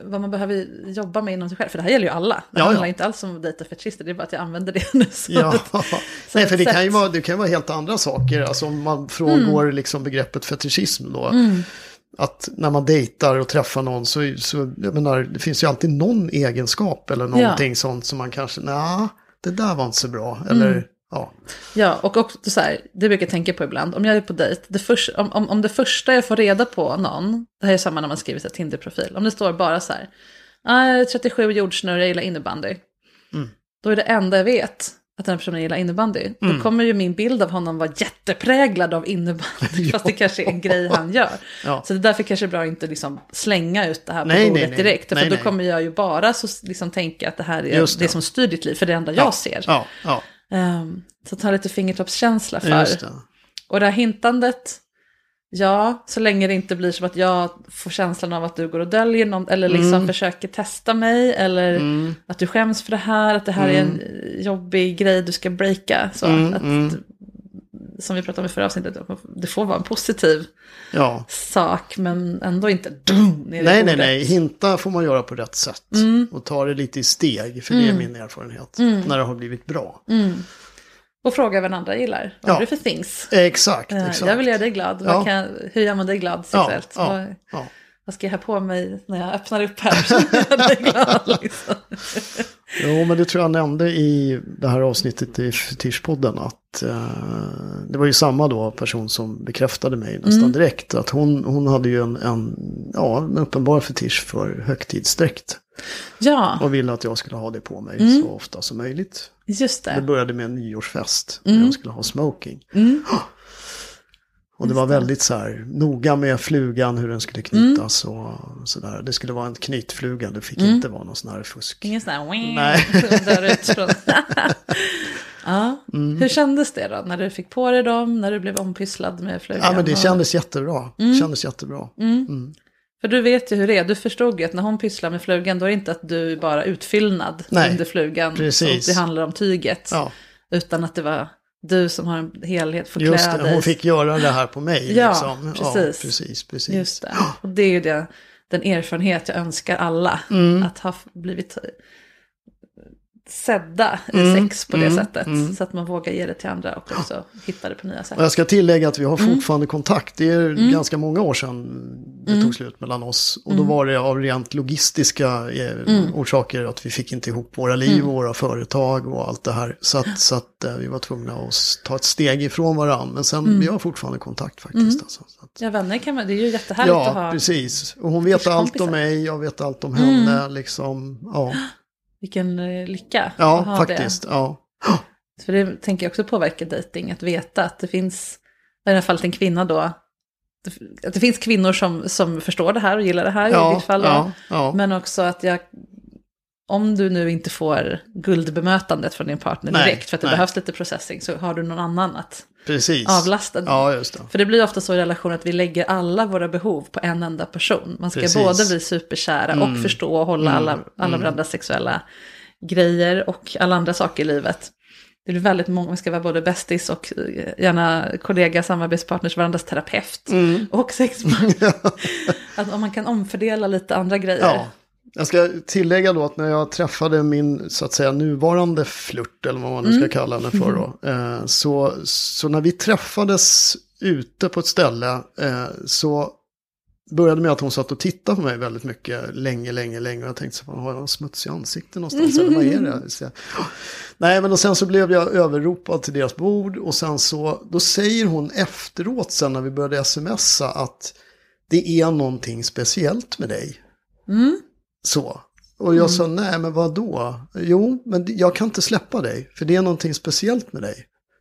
vad 0.00 0.20
man 0.20 0.30
behöver 0.30 0.66
jobba 0.86 1.22
med 1.22 1.34
inom 1.34 1.48
sig 1.48 1.58
själv. 1.58 1.68
För 1.68 1.78
det 1.78 1.84
här 1.84 1.90
gäller 1.90 2.06
ju 2.06 2.12
alla. 2.12 2.34
Det 2.50 2.58
Ja, 2.58 2.64
handlar 2.64 2.82
ja. 2.84 2.88
inte 2.88 3.04
alls 3.04 3.22
om 3.22 3.36
att 3.36 3.42
dejta 3.42 3.64
fetischister, 3.64 4.04
det 4.04 4.10
är 4.10 4.14
bara 4.14 4.22
att 4.22 4.32
jag 4.32 4.40
använder 4.42 4.72
det 4.72 4.94
nu. 4.94 5.04
som 5.10 5.34
Ja, 5.34 5.54
ett- 5.54 5.84
nej 6.34 6.46
för 6.46 6.56
det 6.56 6.64
kan, 6.64 6.84
ju 6.84 6.90
vara, 6.90 7.08
det 7.08 7.20
kan 7.20 7.38
vara 7.38 7.48
helt 7.48 7.70
andra 7.70 7.98
saker. 7.98 8.40
Alltså 8.42 8.66
om 8.66 8.82
man 8.82 9.08
frångår 9.08 9.72
liksom 9.72 10.02
begreppet 10.04 10.44
fetischism 10.44 11.12
då. 11.12 11.28
Mm. 11.28 11.62
Att 12.18 12.48
när 12.56 12.70
man 12.70 12.84
dejtar 12.84 13.36
och 13.36 13.48
träffar 13.48 13.82
någon 13.82 14.06
så, 14.06 14.34
så 14.38 14.72
jag 14.76 14.94
menar, 14.94 15.22
det 15.22 15.38
finns 15.38 15.62
ju 15.64 15.66
alltid 15.68 15.90
någon 15.90 16.28
egenskap 16.30 17.10
eller 17.10 17.28
någonting 17.28 17.76
sånt 17.76 18.04
som 18.04 18.18
man 18.18 18.30
kanske, 18.30 18.60
nej, 18.60 19.08
det 19.40 19.50
där 19.50 19.74
var 19.74 19.84
inte 19.86 19.96
så 19.98 20.08
bra. 20.08 20.38
Eller, 20.50 20.72
Mm. 20.72 20.84
Ja. 21.12 21.32
Ja, 21.74 21.98
och 22.02 22.16
också 22.16 22.38
så 22.50 22.60
här, 22.60 22.80
det 22.92 23.08
brukar 23.08 23.26
jag 23.26 23.30
tänka 23.30 23.52
på 23.52 23.64
ibland. 23.64 23.94
Om 23.94 24.04
jag 24.04 24.16
är 24.16 24.20
på 24.20 24.32
dejt, 24.32 24.62
det 24.68 24.78
först, 24.78 25.08
om, 25.16 25.32
om, 25.32 25.48
om 25.50 25.62
det 25.62 25.68
första 25.68 26.14
jag 26.14 26.24
får 26.24 26.36
reda 26.36 26.64
på 26.64 26.96
någon, 26.96 27.46
det 27.60 27.66
här 27.66 27.74
är 27.74 27.78
samma 27.78 28.00
när 28.00 28.08
man 28.08 28.16
skriver 28.16 28.46
ett 28.46 28.54
Tinder-profil, 28.54 29.16
om 29.16 29.24
det 29.24 29.30
står 29.30 29.52
bara 29.52 29.80
så 29.80 29.92
här, 29.92 30.08
"Ah, 30.64 30.86
jag 30.86 31.00
är 31.00 31.04
37 31.04 31.52
jordsnurr, 31.52 31.98
jag 31.98 32.08
gillar 32.08 32.22
innebandy. 32.22 32.74
Mm. 33.34 33.48
Då 33.84 33.90
är 33.90 33.96
det 33.96 34.02
enda 34.02 34.36
jag 34.36 34.44
vet 34.44 34.90
att 35.18 35.24
den 35.26 35.32
här 35.32 35.38
personen 35.38 35.62
gillar 35.62 35.76
innebandy. 35.76 36.28
Då 36.40 36.46
Mm. 36.48 36.60
kommer 36.60 36.84
ju 36.84 36.94
min 36.94 37.12
bild 37.14 37.42
av 37.42 37.50
honom 37.50 37.78
vara 37.78 37.90
jättepräglad 37.96 38.94
av 38.94 39.08
innebandy, 39.08 39.90
fast 39.92 40.04
det 40.04 40.12
kanske 40.12 40.42
är 40.42 40.46
en 40.48 40.60
grej 40.60 40.88
han 40.88 41.12
gör. 41.12 41.30
Ja. 41.64 41.82
Så 41.86 41.92
det 41.92 41.98
är 41.98 42.02
därför 42.02 42.22
kanske 42.22 42.46
bra 42.48 42.60
att 42.60 42.66
inte 42.66 42.86
liksom 42.86 43.20
slänga 43.32 43.88
ut 43.88 44.06
det 44.06 44.12
här 44.12 44.22
på 44.22 44.28
Nej, 44.28 44.48
bordet 44.48 44.60
nej, 44.62 44.68
nej. 44.70 44.76
direkt. 44.84 45.08
För 45.08 45.16
Nej, 45.16 45.30
då 45.30 45.36
kommer 45.36 45.64
jag 45.64 45.82
ju 45.82 45.90
bara 45.90 46.32
så 46.32 46.66
liksom 46.66 46.90
tänka 46.90 47.28
att 47.28 47.36
det 47.36 47.42
här 47.42 47.58
är 47.66 47.80
det. 47.80 47.98
det. 47.98 48.08
som 48.08 48.22
styr 48.22 48.46
ditt 48.46 48.64
liv, 48.64 48.74
för 48.74 48.86
det 48.86 48.92
är 48.92 48.94
det 48.94 48.98
enda 48.98 49.12
jag 49.12 49.34
ser. 49.34 49.64
Ja, 49.66 49.86
Ehm, 50.52 51.02
så 51.28 51.36
ta 51.36 51.50
lite 51.50 51.68
fingertoppskänsla 51.68 52.60
för. 52.60 52.68
Och 53.68 53.80
det 53.80 53.86
här 53.86 53.92
hintandet, 53.92 54.76
ja, 55.50 56.04
så 56.06 56.20
länge 56.20 56.46
det 56.46 56.54
inte 56.54 56.76
blir 56.76 56.92
som 56.92 57.06
att 57.06 57.16
jag 57.16 57.50
får 57.70 57.90
känslan 57.90 58.32
av 58.32 58.44
att 58.44 58.56
du 58.56 58.68
går 58.68 58.80
och 58.80 58.88
döljer 58.88 59.26
någon, 59.26 59.48
eller 59.48 59.68
liksom 59.68 59.94
Mm. 59.94 60.06
försöker 60.06 60.48
testa 60.48 60.94
mig, 60.94 61.34
eller 61.34 61.74
Mm. 61.76 62.14
att 62.26 62.38
du 62.38 62.46
skäms 62.46 62.82
för 62.82 62.90
det 62.90 62.96
här, 62.96 63.34
att 63.34 63.46
det 63.46 63.52
här 63.52 63.68
är 63.68 63.80
en 63.80 64.00
eh, 64.00 64.40
jobbig 64.44 64.96
grej 64.96 65.22
du 65.22 65.32
ska 65.32 65.50
breaka. 65.50 66.10
Så 66.14 66.26
Mm, 66.26 66.54
att, 66.54 66.62
mm. 66.62 67.02
Som 68.02 68.16
vi 68.16 68.22
pratade 68.22 68.40
om 68.40 68.46
i 68.46 68.48
förra 68.48 68.66
avsnittet, 68.66 68.96
det 69.36 69.46
får 69.46 69.64
vara 69.64 69.76
en 69.76 69.82
positiv 69.82 70.46
Ja. 70.92 71.24
sak, 71.28 71.96
men 71.98 72.42
ändå 72.42 72.70
inte 72.70 72.90
dum, 72.90 73.44
Nej, 73.46 73.62
nej, 73.62 73.82
bordet. 73.82 73.98
nej. 73.98 74.24
Hinta 74.24 74.76
får 74.78 74.90
man 74.90 75.04
göra 75.04 75.22
på 75.22 75.34
rätt 75.34 75.54
sätt. 75.54 75.82
Mm. 75.94 76.28
Och 76.32 76.44
ta 76.44 76.64
det 76.64 76.74
lite 76.74 77.00
i 77.00 77.04
steg, 77.04 77.64
för 77.64 77.74
det 77.74 77.88
är 77.88 77.92
min 77.92 78.16
erfarenhet. 78.16 78.76
När 78.78 79.18
det 79.18 79.24
har 79.24 79.34
blivit 79.34 79.66
bra. 79.66 80.02
Mm. 80.08 80.32
Och 81.24 81.34
fråga 81.34 81.60
vad 81.60 81.70
den 81.70 81.78
andra 81.78 81.96
gillar. 81.96 82.38
Vad 82.42 82.50
Ja. 82.50 82.54
har 82.54 82.60
du 82.60 82.66
för 82.66 82.76
things? 82.76 83.28
Exakt, 83.30 83.92
Eh, 83.92 84.06
exakt. 84.08 84.28
Jag 84.28 84.36
vill 84.36 84.46
göra 84.46 84.58
dig 84.58 84.70
glad. 84.70 85.02
Ja. 85.04 85.24
Kan, 85.24 85.46
hur 85.72 85.82
gör 85.82 85.94
man 85.94 86.06
dig 86.06 86.18
glad 86.18 86.46
sexuellt? 86.46 86.92
ja, 86.96 87.26
ja. 87.52 87.66
Vad 88.04 88.14
ska 88.14 88.26
jag 88.26 88.30
ha 88.32 88.38
på 88.38 88.60
mig 88.60 89.04
när 89.08 89.18
jag 89.20 89.34
öppnar 89.34 89.62
upp 89.62 89.80
här 89.80 90.76
glad? 90.82 91.38
Liksom. 91.42 91.74
Jo, 92.82 93.04
men 93.04 93.16
det 93.16 93.24
tror 93.24 93.42
jag 93.42 93.50
nämnde 93.50 93.90
i 93.90 94.40
det 94.58 94.68
här 94.68 94.80
avsnittet 94.80 95.38
i 95.38 95.52
Fetischpodden. 95.52 96.38
Att 96.38 96.82
eh, 96.82 97.06
det 97.88 97.98
var 97.98 98.06
ju 98.06 98.12
samma 98.12 98.48
då 98.48 98.70
person 98.70 99.08
som 99.08 99.44
bekräftade 99.44 99.96
mig 99.96 100.14
nästan 100.18 100.38
Mm. 100.38 100.52
direkt. 100.52 100.94
Att 100.94 101.10
hon, 101.10 101.44
hon 101.44 101.66
hade 101.66 101.88
ju 101.88 102.02
en, 102.02 102.16
en, 102.16 102.56
ja, 102.94 103.18
en 103.18 103.38
uppenbar 103.38 103.80
fetisch 103.80 104.24
för 104.26 104.64
högtidsdräkt. 104.66 105.58
Ja, 106.18 106.58
Och 106.62 106.74
ville 106.74 106.92
att 106.92 107.04
jag 107.04 107.18
skulle 107.18 107.36
ha 107.36 107.50
det 107.50 107.60
på 107.60 107.80
mig 107.80 107.96
Mm. 108.00 108.22
så 108.22 108.28
ofta 108.28 108.62
som 108.62 108.76
möjligt. 108.78 109.30
just 109.46 109.84
Det 109.84 109.92
det. 109.94 110.02
började 110.02 110.32
med 110.34 110.44
en 110.44 110.54
nyårsfest. 110.54 111.40
Mm. 111.44 111.64
Jag 111.64 111.74
skulle 111.74 111.92
ha 111.92 112.02
smoking. 112.02 112.60
Mm. 112.74 113.04
Och 114.56 114.68
det 114.68 114.74
var 114.74 114.86
väldigt 114.86 115.22
så 115.22 115.34
här 115.34 115.64
noga 115.68 116.16
med 116.16 116.40
flugan, 116.40 116.98
hur 116.98 117.08
den 117.08 117.20
skulle 117.20 117.42
knytas 117.42 118.04
och 118.04 118.32
sådär. 118.64 119.02
Det 119.02 119.12
skulle 119.12 119.32
vara 119.32 119.46
en 119.46 119.54
knytfluga, 119.54 120.30
det 120.30 120.40
fick 120.40 120.58
Mm. 120.60 120.70
inte 120.74 120.88
vara 120.88 121.04
någon 121.04 121.16
sån 121.16 121.32
här 121.32 121.42
fusk. 121.42 121.84
Ingen 121.84 122.00
sån 122.00 122.12
här 122.12 122.54
Nej. 122.54 122.86
ut 123.52 123.66
från... 123.66 123.88
ja. 125.44 125.84
Mm. 125.92 126.16
Hur 126.16 126.28
kändes 126.28 126.72
det 126.72 126.88
då? 126.88 127.02
När 127.06 127.16
du 127.16 127.30
fick 127.30 127.50
på 127.50 127.70
dig 127.70 127.82
dem, 127.82 128.20
när 128.20 128.30
du 128.32 128.40
blev 128.40 128.56
ompysslad 128.60 129.20
med 129.20 129.42
flugan? 129.42 129.62
Ja 129.64 129.72
men 129.72 129.84
det 129.84 129.98
kändes 129.98 130.34
jättebra. 130.34 130.90
Mm. 130.98 131.14
Kändes 131.18 131.44
jättebra. 131.44 131.88
Mm. 132.00 132.26
Mm. 132.28 132.54
För 133.00 133.08
du 133.08 133.22
vet 133.22 133.52
ju 133.52 133.56
hur 133.56 133.66
det 133.66 133.78
är. 133.78 133.84
Du 133.84 133.94
förstod 133.94 134.40
ju 134.40 134.46
att 134.46 134.52
när 134.52 134.62
hon 134.62 134.78
pysslar 134.78 135.10
med 135.10 135.22
flugan 135.22 135.58
då 135.58 135.64
är 135.66 135.68
det 135.68 135.74
inte 135.74 135.90
att 135.90 136.08
du 136.08 136.32
är 136.32 136.36
bara 136.36 136.64
utfyllnad 136.64 137.42
Nej, 137.48 137.70
under 137.70 137.84
flugan. 137.84 138.34
precis. 138.34 138.86
Det 138.86 138.92
handlar 138.92 139.22
om 139.22 139.32
tyget. 139.32 139.88
Ja, 139.92 140.12
Utan 140.50 140.84
att 140.84 140.94
det 140.94 141.02
var 141.02 141.28
du 141.62 141.88
som 141.88 142.06
har 142.06 142.18
en 142.18 142.42
helhet, 142.42 142.88
får 142.88 143.02
just 143.02 143.24
klä 143.24 143.42
det. 143.42 143.52
Hon 143.52 143.62
fick 143.62 143.84
göra 143.84 144.18
det 144.18 144.28
här 144.28 144.46
på 144.46 144.60
mig. 144.60 144.92
Ja, 144.92 145.08
liksom. 145.08 145.52
precis. 145.52 146.04
Ja, 146.04 146.08
precis, 146.08 146.44
precis. 146.44 146.74
Just 146.74 147.02
det. 147.02 147.14
Och 147.40 147.48
det 147.48 147.62
är 147.62 147.70
ju 147.70 147.80
det, 147.80 148.06
den 148.48 148.62
erfarenhet 148.62 149.28
jag 149.28 149.36
önskar 149.36 149.76
alla. 149.76 150.20
Mm. 150.30 150.62
Att 150.62 150.78
ha 150.78 150.94
blivit 151.12 151.58
sedda 153.44 153.98
i 154.12 154.16
Mm, 154.20 154.48
sex 154.48 154.64
på 154.64 154.76
det 154.76 154.86
mm, 154.86 154.98
sättet. 155.04 155.26
mm. 155.26 155.54
Så 155.54 155.62
att 155.64 155.72
man 155.72 155.86
vågar 155.86 156.12
ge 156.12 156.26
det 156.26 156.34
till 156.34 156.48
andra 156.50 156.72
och 156.74 156.92
också 156.92 157.24
hitta 157.46 157.68
det 157.68 157.74
på 157.74 157.86
nya 157.86 158.04
sätt. 158.04 158.18
Och 158.18 158.24
jag 158.24 158.32
ska 158.32 158.44
tillägga 158.44 158.88
att 158.88 158.98
vi 158.98 159.04
har 159.04 159.18
Mm. 159.18 159.34
fortfarande 159.34 159.66
kontakt. 159.66 160.16
Det 160.16 160.28
är 160.30 160.50
Mm. 160.50 160.70
ganska 160.70 160.98
många 160.98 161.20
år 161.20 161.34
sedan 161.34 161.66
det 162.26 162.32
Mm. 162.32 162.44
tog 162.44 162.54
slut 162.54 162.80
mellan 162.80 163.02
oss. 163.02 163.38
Och 163.44 163.54
då 163.56 163.62
var 163.62 163.86
det 163.86 163.96
av 164.00 164.18
rent 164.18 164.54
logistiska 164.54 165.50
eh, 165.50 165.76
orsaker 166.14 166.64
att 166.64 166.86
vi 166.86 166.90
fick 166.90 167.12
inte 167.12 167.30
ihop 167.30 167.58
våra 167.58 167.76
liv 167.76 168.02
våra 168.02 168.34
företag 168.34 169.06
och 169.06 169.28
allt 169.28 169.44
det 169.44 169.52
här. 169.52 169.76
Så 169.80 169.98
att, 169.98 170.18
så 170.20 170.34
att 170.34 170.64
eh, 170.64 170.76
vi 170.76 170.86
var 170.86 170.98
tvungna 170.98 171.32
att 171.32 171.54
ta 171.84 171.96
ett 171.96 172.04
steg 172.04 172.42
ifrån 172.42 172.76
varandra. 172.76 173.14
Men 173.14 173.24
sen, 173.24 173.60
vi 173.60 173.66
har 173.66 173.78
fortfarande 173.78 174.18
kontakt 174.18 174.60
faktiskt. 174.60 175.02
Alltså. 175.02 175.24
Så 175.28 175.44
att, 175.44 175.60
Ja, 175.60 175.70
vänner 175.70 175.98
kan 175.98 176.14
man, 176.14 176.26
det 176.26 176.32
är 176.32 176.36
ju 176.36 176.48
jättehärligt 176.48 176.96
att 176.96 177.06
ja, 177.16 177.22
ha. 177.22 177.32
precis. 177.32 177.96
Och 178.00 178.10
hon 178.10 178.24
vet 178.24 178.46
allt 178.46 178.80
om 178.80 178.90
mig, 178.90 179.24
jag 179.24 179.38
vet 179.38 179.60
allt 179.60 179.84
om 179.84 179.94
henne. 179.94 180.48
Liksom, 180.48 181.18
ja, 181.34 181.54
Vilken 182.22 182.58
eh, 182.58 182.86
lycka 182.86 183.32
ja 183.38 183.76
faktiskt. 183.78 184.24
Ja. 184.28 184.56
det. 185.38 185.42
För 185.44 185.52
det 185.52 185.82
tänker 185.82 186.06
jag 186.06 186.10
också 186.10 186.24
påverkar 186.24 186.66
dating 186.66 187.10
att 187.10 187.22
veta 187.22 187.64
att 187.64 187.78
det 187.78 187.86
finns, 187.86 188.38
i 188.86 188.90
det 188.90 188.94
här 188.94 189.00
fallet 189.00 189.24
en 189.24 189.32
kvinna 189.32 189.64
då, 189.64 189.78
att 189.78 191.14
det 191.14 191.20
finns 191.20 191.38
kvinnor 191.38 191.72
som, 191.72 192.08
som 192.08 192.40
förstår 192.40 192.72
det 192.72 192.80
här 192.80 192.96
och 192.96 193.02
gillar 193.02 193.24
det 193.24 193.30
här 193.30 193.48
i 193.48 193.52
Ja, 193.52 193.74
ditt 193.74 193.84
fall. 193.84 194.02
ja, 194.04 194.32
ja. 194.50 194.72
Men 194.74 194.92
också 194.92 195.22
att 195.22 195.42
jag, 195.42 195.58
om 196.68 196.94
du 196.96 197.10
nu 197.10 197.30
inte 197.30 197.50
får 197.50 197.98
guldbemötandet 198.14 199.14
från 199.14 199.26
din 199.26 199.38
partner 199.38 199.72
Nej, 199.72 199.84
direkt 199.84 200.10
för 200.10 200.16
att 200.16 200.20
det 200.20 200.26
nej. 200.26 200.36
behövs 200.36 200.56
lite 200.56 200.72
processing 200.72 201.20
så 201.20 201.36
har 201.36 201.54
du 201.54 201.62
någon 201.62 201.78
annan 201.78 202.16
att 202.16 202.46
Precis. 202.66 203.08
avlasta. 203.08 203.62
Ja, 203.66 203.92
just 203.94 204.12
det. 204.12 204.20
För 204.30 204.38
det 204.38 204.46
blir 204.46 204.64
ofta 204.64 204.80
så 204.80 204.94
i 204.94 204.96
relationer 204.96 205.34
att 205.34 205.46
vi 205.46 205.52
lägger 205.52 205.84
alla 205.84 206.26
våra 206.26 206.48
behov 206.48 206.88
på 206.92 207.00
en 207.02 207.22
enda 207.22 207.46
person. 207.46 207.96
Man 208.00 208.10
ska 208.10 208.20
Precis. 208.20 208.36
Mm. 208.36 208.46
både 208.46 208.64
bli 208.66 208.80
superkära 208.80 209.62
och 209.62 209.82
förstå 209.82 210.14
och 210.14 210.26
hålla 210.26 210.52
alla, 210.52 210.78
alla 210.98 211.16
varandras 211.16 211.50
sexuella 211.50 212.02
grejer 212.70 213.28
och 213.30 213.56
alla 213.60 213.76
andra 213.76 213.94
saker 213.94 214.22
i 214.22 214.26
livet. 214.26 214.70
Det 215.26 215.32
blir 215.32 215.40
väldigt 215.42 215.68
många, 215.68 215.88
man 215.88 215.96
ska 215.96 216.10
vara 216.10 216.20
både 216.20 216.42
bästis 216.42 216.90
och 216.90 217.12
eh, 217.16 217.64
gärna 217.64 218.08
kollega, 218.22 218.62
samarbetspartners, 218.62 219.36
varandras 219.36 219.64
terapeut 219.64 220.28
Mm. 220.30 220.66
och 220.70 220.90
sexpartner. 220.92 221.72
att 222.56 222.72
om 222.72 222.80
man 222.80 222.90
kan 222.90 223.06
omfördela 223.06 223.66
lite 223.66 223.96
andra 223.96 224.18
grejer. 224.18 224.40
Ja. 224.40 224.66
Jag 225.14 225.26
ska 225.26 225.48
tillägga 225.66 226.12
då 226.12 226.24
att 226.24 226.36
när 226.36 226.50
jag 226.50 226.70
träffade 226.70 227.22
min 227.22 227.70
så 227.70 227.84
att 227.84 227.92
säga 227.92 228.12
nuvarande 228.12 228.84
flört 228.84 229.46
eller 229.46 229.60
vad 229.60 229.72
man 229.72 229.84
nu 229.84 229.92
ska 229.98 230.08
kalla 230.08 230.36
henne 230.36 230.50
för 230.50 230.72
då. 230.72 231.08
Eh, 231.08 231.46
så, 231.46 231.94
så 232.04 232.48
när 232.48 232.60
vi 232.60 232.72
träffades 232.72 233.76
ute 234.00 234.48
på 234.48 234.60
ett 234.60 234.66
ställe 234.66 235.12
eh, 235.38 235.64
så 235.86 236.32
började 237.10 237.40
med 237.40 237.52
att 237.52 237.60
hon 237.60 237.70
satt 237.70 237.92
och 237.92 237.98
tittade 238.00 238.36
på 238.36 238.42
mig 238.42 238.56
väldigt 238.58 238.84
mycket 238.84 239.34
länge, 239.36 239.72
länge, 239.72 240.00
länge. 240.00 240.22
Och 240.22 240.28
jag 240.28 240.36
tänkte 240.36 240.58
så 240.58 240.72
har 240.72 240.90
jag 240.90 240.98
någon 240.98 241.08
smutsig 241.08 241.50
ansikte 241.50 242.00
någonstans? 242.00 242.38
Eller 242.38 242.54
vad 242.54 242.64
är 242.64 242.80
det? 242.80 243.10
Så 243.10 243.30
Nej, 244.18 244.40
men 244.40 244.52
och 244.52 244.60
sen 244.60 244.76
så 244.76 244.86
blev 244.86 245.12
jag 245.12 245.34
överropad 245.34 246.02
till 246.02 246.14
deras 246.14 246.36
bord. 246.36 246.76
Och 246.76 246.94
sen 246.94 247.18
så, 247.18 247.66
då 247.70 247.80
säger 247.80 248.26
hon 248.26 248.50
efteråt 248.50 249.32
sen 249.32 249.52
när 249.52 249.60
vi 249.60 249.70
började 249.70 250.04
smsa 250.04 250.70
att 250.70 251.14
det 251.70 252.00
är 252.00 252.10
någonting 252.10 252.64
speciellt 252.64 253.38
med 253.38 253.48
dig. 253.48 253.80
Så. 255.02 255.40
Och 255.78 255.94
jag 255.94 256.10
sa, 256.10 256.26
nej 256.26 256.58
men 256.58 256.72
vad 256.72 256.94
då? 256.94 257.40
Jo, 257.54 258.02
men 258.06 258.24
jag 258.28 258.54
kan 258.54 258.64
inte 258.64 258.82
släppa 258.82 259.20
dig, 259.20 259.50
för 259.56 259.64
det 259.64 259.76
är 259.76 259.82
någonting 259.82 260.14
speciellt 260.14 260.72
med 260.72 260.82
dig. 260.82 260.94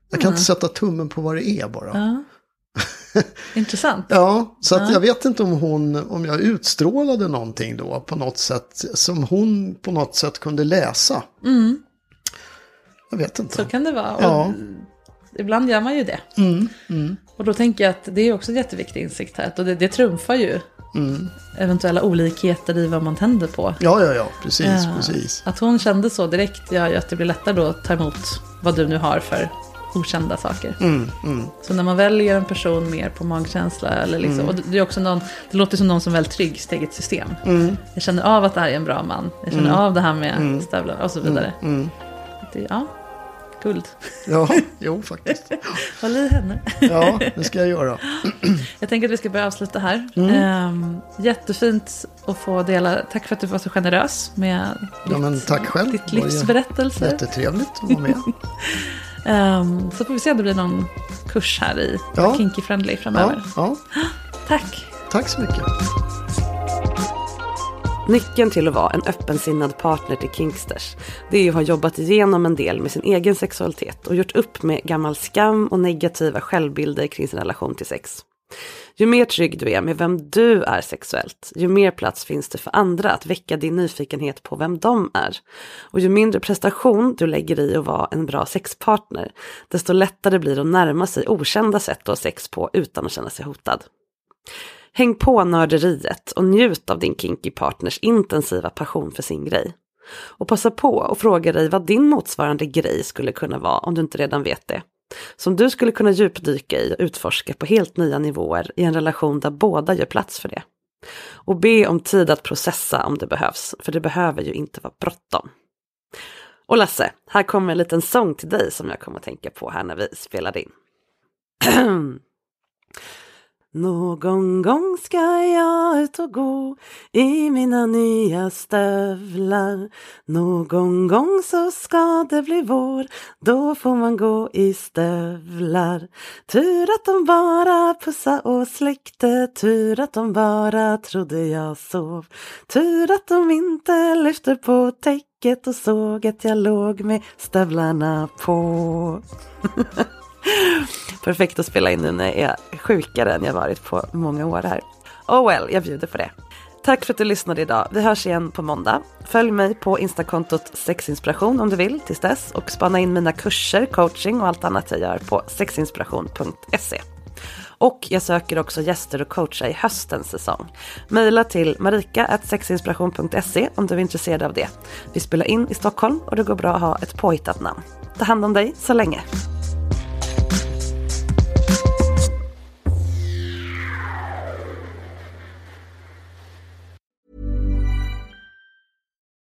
Jag 0.09 0.21
kan 0.21 0.31
inte 0.31 0.43
sätta 0.43 0.67
tummen 0.67 1.09
på 1.09 1.21
vad 1.21 1.35
det 1.35 1.49
är 1.49 1.67
bara. 1.67 1.91
Ja. 1.93 2.23
Intressant. 3.55 4.05
Ja, 4.09 4.57
så 4.61 4.75
att 4.75 4.91
jag 4.91 4.99
vet 4.99 5.25
inte 5.25 5.43
om 5.43 5.51
hon, 5.51 6.09
om 6.09 6.25
jag 6.25 6.41
utstrålade 6.41 7.27
någonting 7.27 7.77
då 7.77 7.99
på 7.99 8.15
något 8.15 8.37
sätt 8.37 8.85
som 8.93 9.23
hon 9.23 9.75
på 9.75 9.91
något 9.91 10.15
sätt 10.15 10.39
kunde 10.39 10.63
läsa. 10.63 11.23
Jag 13.11 13.17
vet 13.17 13.39
inte. 13.39 13.55
Så 13.55 13.65
kan 13.65 13.83
det 13.83 13.91
vara. 13.91 14.15
Och 14.15 14.23
Ja. 14.23 14.53
Ibland 15.39 15.69
gör 15.69 15.81
man 15.81 15.97
ju 15.97 16.03
det. 16.03 16.19
Mm, 16.37 17.17
Och 17.37 17.45
då 17.45 17.53
tänker 17.53 17.83
jag 17.83 17.91
att 17.91 18.15
det 18.15 18.21
är 18.21 18.33
också 18.33 18.51
en 18.51 18.55
jätteviktig 18.57 19.01
insikt 19.01 19.37
här. 19.37 19.53
Och 19.57 19.65
det, 19.65 19.75
det 19.75 19.87
trumfar 19.87 20.35
ju 20.35 20.59
eventuella 21.57 22.01
olikheter 22.03 22.77
i 22.77 22.87
vad 22.87 23.03
man 23.03 23.15
tänder 23.15 23.47
på. 23.47 23.67
Mm. 23.67 23.75
Ja, 23.79 24.03
ja, 24.05 24.13
ja, 24.13 24.27
precis, 24.43 24.65
Ja. 24.67 24.93
precis. 24.97 25.43
Att 25.45 25.59
hon 25.59 25.79
kände 25.79 26.09
så 26.09 26.27
direkt 26.27 26.71
gör 26.71 26.87
ju 26.87 26.95
att 26.95 27.09
det 27.09 27.15
blir 27.15 27.25
lättare 27.27 27.55
då 27.55 27.65
att 27.65 27.83
ta 27.83 27.93
emot 27.93 28.41
vad 28.61 28.75
du 28.75 28.87
nu 28.87 28.97
har 28.97 29.19
för 29.19 29.49
okända 29.95 30.37
saker. 30.37 30.75
Mm, 30.81 31.09
Så 31.61 31.73
när 31.73 31.83
man 31.83 31.97
väljer 31.97 32.37
en 32.37 32.45
person 32.45 32.91
mer 32.91 33.09
på 33.09 33.23
magkänsla, 33.23 33.89
eller 33.89 34.19
liksom, 34.19 34.39
Mm. 34.39 34.49
och 34.49 34.55
det, 34.55 34.77
är 34.77 34.81
också 34.81 34.99
någon, 34.99 35.19
det 35.51 35.57
låter 35.57 35.77
som 35.77 35.87
någon 35.87 36.01
som 36.01 36.13
är 36.13 36.17
väldigt 36.17 36.31
trygg 36.33 36.55
i 36.55 36.59
sitt 36.59 36.71
eget 36.71 36.93
system. 36.93 37.29
Mm. 37.45 37.77
Jag 37.93 38.03
känner 38.03 38.23
av 38.23 38.43
att 38.43 38.53
det 38.53 38.59
här 38.59 38.69
är 38.69 38.75
en 38.75 38.85
bra 38.85 39.03
man. 39.03 39.29
Jag 39.43 39.53
känner 39.53 39.71
av 39.71 39.93
det 39.93 40.01
här 40.01 40.13
med 40.13 40.63
stövlar 40.63 41.01
och 41.03 41.11
så 41.11 41.19
vidare. 41.19 41.53
Mm. 41.61 41.89
Det, 42.53 42.67
ja, 42.69 42.87
guld. 43.63 43.87
Ja, 44.27 44.47
jo 44.79 45.01
faktiskt. 45.01 45.51
Håll 46.01 46.17
i 46.17 46.27
henne. 46.27 46.59
Ja, 46.79 47.19
det 47.35 47.43
ska 47.43 47.59
jag 47.59 47.67
göra. 47.67 47.97
Jag 48.79 48.89
tänker 48.89 49.07
att 49.07 49.11
vi 49.11 49.17
ska 49.17 49.29
börja 49.29 49.47
avsluta 49.47 49.79
här. 49.79 50.09
Mm. 50.15 50.29
Ehm, 50.35 50.97
jättefint 51.19 52.05
att 52.25 52.37
få 52.37 52.63
dela. 52.63 52.95
Tack 53.11 53.27
för 53.27 53.35
att 53.35 53.41
du 53.41 53.47
var 53.47 53.57
så 53.59 53.69
generös 53.69 54.31
med 54.35 54.87
Ja, 55.09 55.17
men 55.17 55.41
tack 55.41 55.65
själv. 55.65 55.91
ditt 55.91 56.11
livsberättelse. 56.13 57.05
Jättetrevligt 57.05 57.69
att 57.83 57.89
vara 57.89 57.99
med. 57.99 58.15
Ehm, 59.25 59.91
så 59.91 60.05
får 60.05 60.13
vi 60.13 60.19
se 60.19 60.31
om 60.31 60.37
det 60.37 60.43
blir 60.43 60.53
någon 60.53 60.85
kurs 61.27 61.59
här 61.61 61.79
i 61.79 61.97
Ja. 62.15 62.37
Kinky 62.37 62.61
Friendly 62.61 62.97
framöver. 62.97 63.41
Ja, 63.55 63.75
ja, 63.95 64.01
Tack. 64.47 64.85
tack 65.11 65.27
så 65.29 65.41
mycket. 65.41 65.63
Nyckeln 68.11 68.51
till 68.51 68.67
att 68.67 68.73
vara 68.73 68.89
en 68.89 69.01
öppensinnad 69.05 69.77
partner 69.77 70.15
till 70.15 70.29
Kingsters, 70.29 70.95
det 71.29 71.37
är 71.37 71.49
att 71.49 71.55
ha 71.55 71.61
jobbat 71.61 71.99
igenom 71.99 72.45
en 72.45 72.55
del 72.55 72.81
med 72.81 72.91
sin 72.91 73.03
egen 73.03 73.35
sexualitet 73.35 74.07
och 74.07 74.15
gjort 74.15 74.35
upp 74.35 74.63
med 74.63 74.81
gammal 74.83 75.15
skam 75.15 75.67
och 75.67 75.79
negativa 75.79 76.41
självbilder 76.41 77.07
kring 77.07 77.27
sin 77.27 77.39
relation 77.39 77.75
till 77.75 77.85
sex. 77.85 78.25
Ju 78.95 79.05
mer 79.05 79.25
trygg 79.25 79.59
du 79.59 79.71
är 79.71 79.81
med 79.81 79.97
vem 79.97 80.29
du 80.29 80.63
är 80.63 80.81
sexuellt, 80.81 81.51
ju 81.55 81.67
mer 81.67 81.91
plats 81.91 82.25
finns 82.25 82.49
det 82.49 82.57
för 82.57 82.75
andra 82.75 83.11
att 83.11 83.25
väcka 83.25 83.57
din 83.57 83.75
nyfikenhet 83.75 84.43
på 84.43 84.55
vem 84.55 84.79
de 84.79 85.11
är. 85.13 85.37
Och 85.79 85.99
ju 85.99 86.09
mindre 86.09 86.39
prestation 86.39 87.15
du 87.17 87.27
lägger 87.27 87.59
i 87.59 87.75
att 87.75 87.85
vara 87.85 88.07
en 88.11 88.25
bra 88.25 88.45
sexpartner, 88.45 89.31
desto 89.67 89.93
lättare 89.93 90.39
blir 90.39 90.55
det 90.55 90.61
att 90.61 90.67
närma 90.67 91.07
sig 91.07 91.27
okända 91.27 91.79
sätt 91.79 91.99
att 91.99 92.07
ha 92.07 92.15
sex 92.15 92.47
på 92.47 92.69
utan 92.73 93.05
att 93.05 93.11
känna 93.11 93.29
sig 93.29 93.45
hotad. 93.45 93.83
Häng 94.93 95.15
på 95.15 95.43
nörderiet 95.43 96.31
och 96.31 96.43
njut 96.43 96.89
av 96.89 96.99
din 96.99 97.15
kinky 97.15 97.51
partners 97.51 97.99
intensiva 98.01 98.69
passion 98.69 99.11
för 99.11 99.23
sin 99.23 99.45
grej. 99.45 99.73
Och 100.13 100.47
passa 100.47 100.71
på 100.71 100.97
och 100.97 101.17
fråga 101.17 101.53
dig 101.53 101.69
vad 101.69 101.85
din 101.85 102.09
motsvarande 102.09 102.65
grej 102.65 103.03
skulle 103.03 103.31
kunna 103.31 103.59
vara 103.59 103.77
om 103.77 103.95
du 103.95 104.01
inte 104.01 104.17
redan 104.17 104.43
vet 104.43 104.67
det. 104.67 104.83
Som 105.35 105.55
du 105.55 105.69
skulle 105.69 105.91
kunna 105.91 106.11
djupdyka 106.11 106.79
i 106.79 106.93
och 106.93 107.03
utforska 107.03 107.53
på 107.53 107.65
helt 107.65 107.97
nya 107.97 108.19
nivåer 108.19 108.71
i 108.75 108.83
en 108.83 108.93
relation 108.93 109.39
där 109.39 109.49
båda 109.49 109.93
gör 109.93 110.05
plats 110.05 110.39
för 110.39 110.49
det. 110.49 110.63
Och 111.33 111.55
be 111.55 111.87
om 111.87 111.99
tid 111.99 112.29
att 112.29 112.43
processa 112.43 113.05
om 113.05 113.17
det 113.17 113.27
behövs, 113.27 113.75
för 113.79 113.91
det 113.91 113.99
behöver 113.99 114.41
ju 114.41 114.53
inte 114.53 114.79
vara 114.83 114.93
bråttom. 114.99 115.49
Och 116.65 116.77
Lasse, 116.77 117.11
här 117.27 117.43
kommer 117.43 117.71
en 117.71 117.77
liten 117.77 118.01
sång 118.01 118.35
till 118.35 118.49
dig 118.49 118.71
som 118.71 118.89
jag 118.89 118.99
kommer 118.99 119.17
att 119.17 119.23
tänka 119.23 119.49
på 119.49 119.69
här 119.69 119.83
när 119.83 119.95
vi 119.95 120.07
spelade 120.13 120.61
in. 120.61 120.71
Någon 123.73 124.61
gång 124.61 124.97
ska 125.03 125.43
jag 125.43 126.01
ut 126.01 126.19
och 126.19 126.33
gå 126.33 126.75
i 127.11 127.49
mina 127.49 127.85
nya 127.85 128.49
stövlar. 128.49 129.89
Någon 130.25 131.07
gång 131.07 131.41
så 131.43 131.71
ska 131.71 132.25
det 132.29 132.41
bli 132.41 132.61
vår, 132.61 133.05
då 133.39 133.75
får 133.75 133.95
man 133.95 134.17
gå 134.17 134.49
i 134.53 134.73
stövlar. 134.73 136.07
Tur 136.45 136.83
att 136.83 137.05
de 137.05 137.25
bara 137.25 137.93
pussa 137.93 138.39
och 138.39 138.67
släckte, 138.67 139.47
tur 139.47 139.99
att 139.99 140.13
de 140.13 140.33
bara 140.33 140.97
trodde 140.97 141.47
jag 141.47 141.77
sov. 141.77 142.25
Tur 142.67 143.11
att 143.11 143.27
de 143.27 143.51
inte 143.51 144.15
lyfte 144.15 144.55
på 144.55 144.91
täcket 144.91 145.67
och 145.67 145.75
såg 145.75 146.27
att 146.27 146.43
jag 146.43 146.57
låg 146.57 147.01
med 147.01 147.21
stövlarna 147.37 148.29
på. 148.45 149.21
Perfekt 151.23 151.59
att 151.59 151.65
spela 151.65 151.91
in 151.91 151.99
nu 151.99 152.11
när 152.11 152.25
jag 152.25 152.55
är 152.71 152.77
sjukare 152.77 153.33
än 153.33 153.43
jag 153.43 153.53
varit 153.53 153.83
på 153.83 154.05
många 154.11 154.45
år 154.45 154.61
här. 154.63 154.81
Oh 155.27 155.47
well, 155.47 155.67
jag 155.73 155.83
bjuder 155.83 156.07
på 156.07 156.17
det. 156.17 156.31
Tack 156.83 157.05
för 157.05 157.13
att 157.13 157.17
du 157.17 157.23
lyssnade 157.23 157.61
idag. 157.61 157.87
Vi 157.91 158.01
hörs 158.01 158.25
igen 158.25 158.51
på 158.51 158.61
måndag. 158.61 159.01
Följ 159.25 159.51
mig 159.51 159.75
på 159.75 159.99
instakontot 159.99 160.71
sexinspiration 160.73 161.59
om 161.59 161.69
du 161.69 161.75
vill 161.75 161.99
tills 161.99 162.19
dess 162.19 162.51
och 162.51 162.71
spana 162.71 162.99
in 162.99 163.13
mina 163.13 163.31
kurser, 163.31 163.85
coaching 163.85 164.41
och 164.41 164.47
allt 164.47 164.63
annat 164.63 164.91
jag 164.91 164.99
gör 164.99 165.17
på 165.17 165.41
sexinspiration.se. 165.47 167.01
Och 167.77 168.07
jag 168.09 168.21
söker 168.21 168.59
också 168.59 168.81
gäster 168.81 169.21
och 169.21 169.29
coacha 169.29 169.67
i 169.67 169.73
höstens 169.73 170.29
säsong. 170.29 170.71
Maila 171.07 171.43
till 171.43 171.75
marika.sexinspiration.se 171.79 173.69
om 173.75 173.87
du 173.87 173.95
är 173.95 173.99
intresserad 173.99 174.43
av 174.43 174.53
det. 174.53 174.67
Vi 175.13 175.19
spelar 175.19 175.45
in 175.45 175.67
i 175.69 175.73
Stockholm 175.73 176.19
och 176.25 176.35
det 176.35 176.43
går 176.43 176.55
bra 176.55 176.73
att 176.73 176.81
ha 176.81 176.97
ett 177.01 177.17
påhittat 177.17 177.61
namn. 177.61 177.81
Ta 178.17 178.25
hand 178.25 178.45
om 178.45 178.53
dig 178.53 178.73
så 178.77 178.93
länge. 178.93 179.21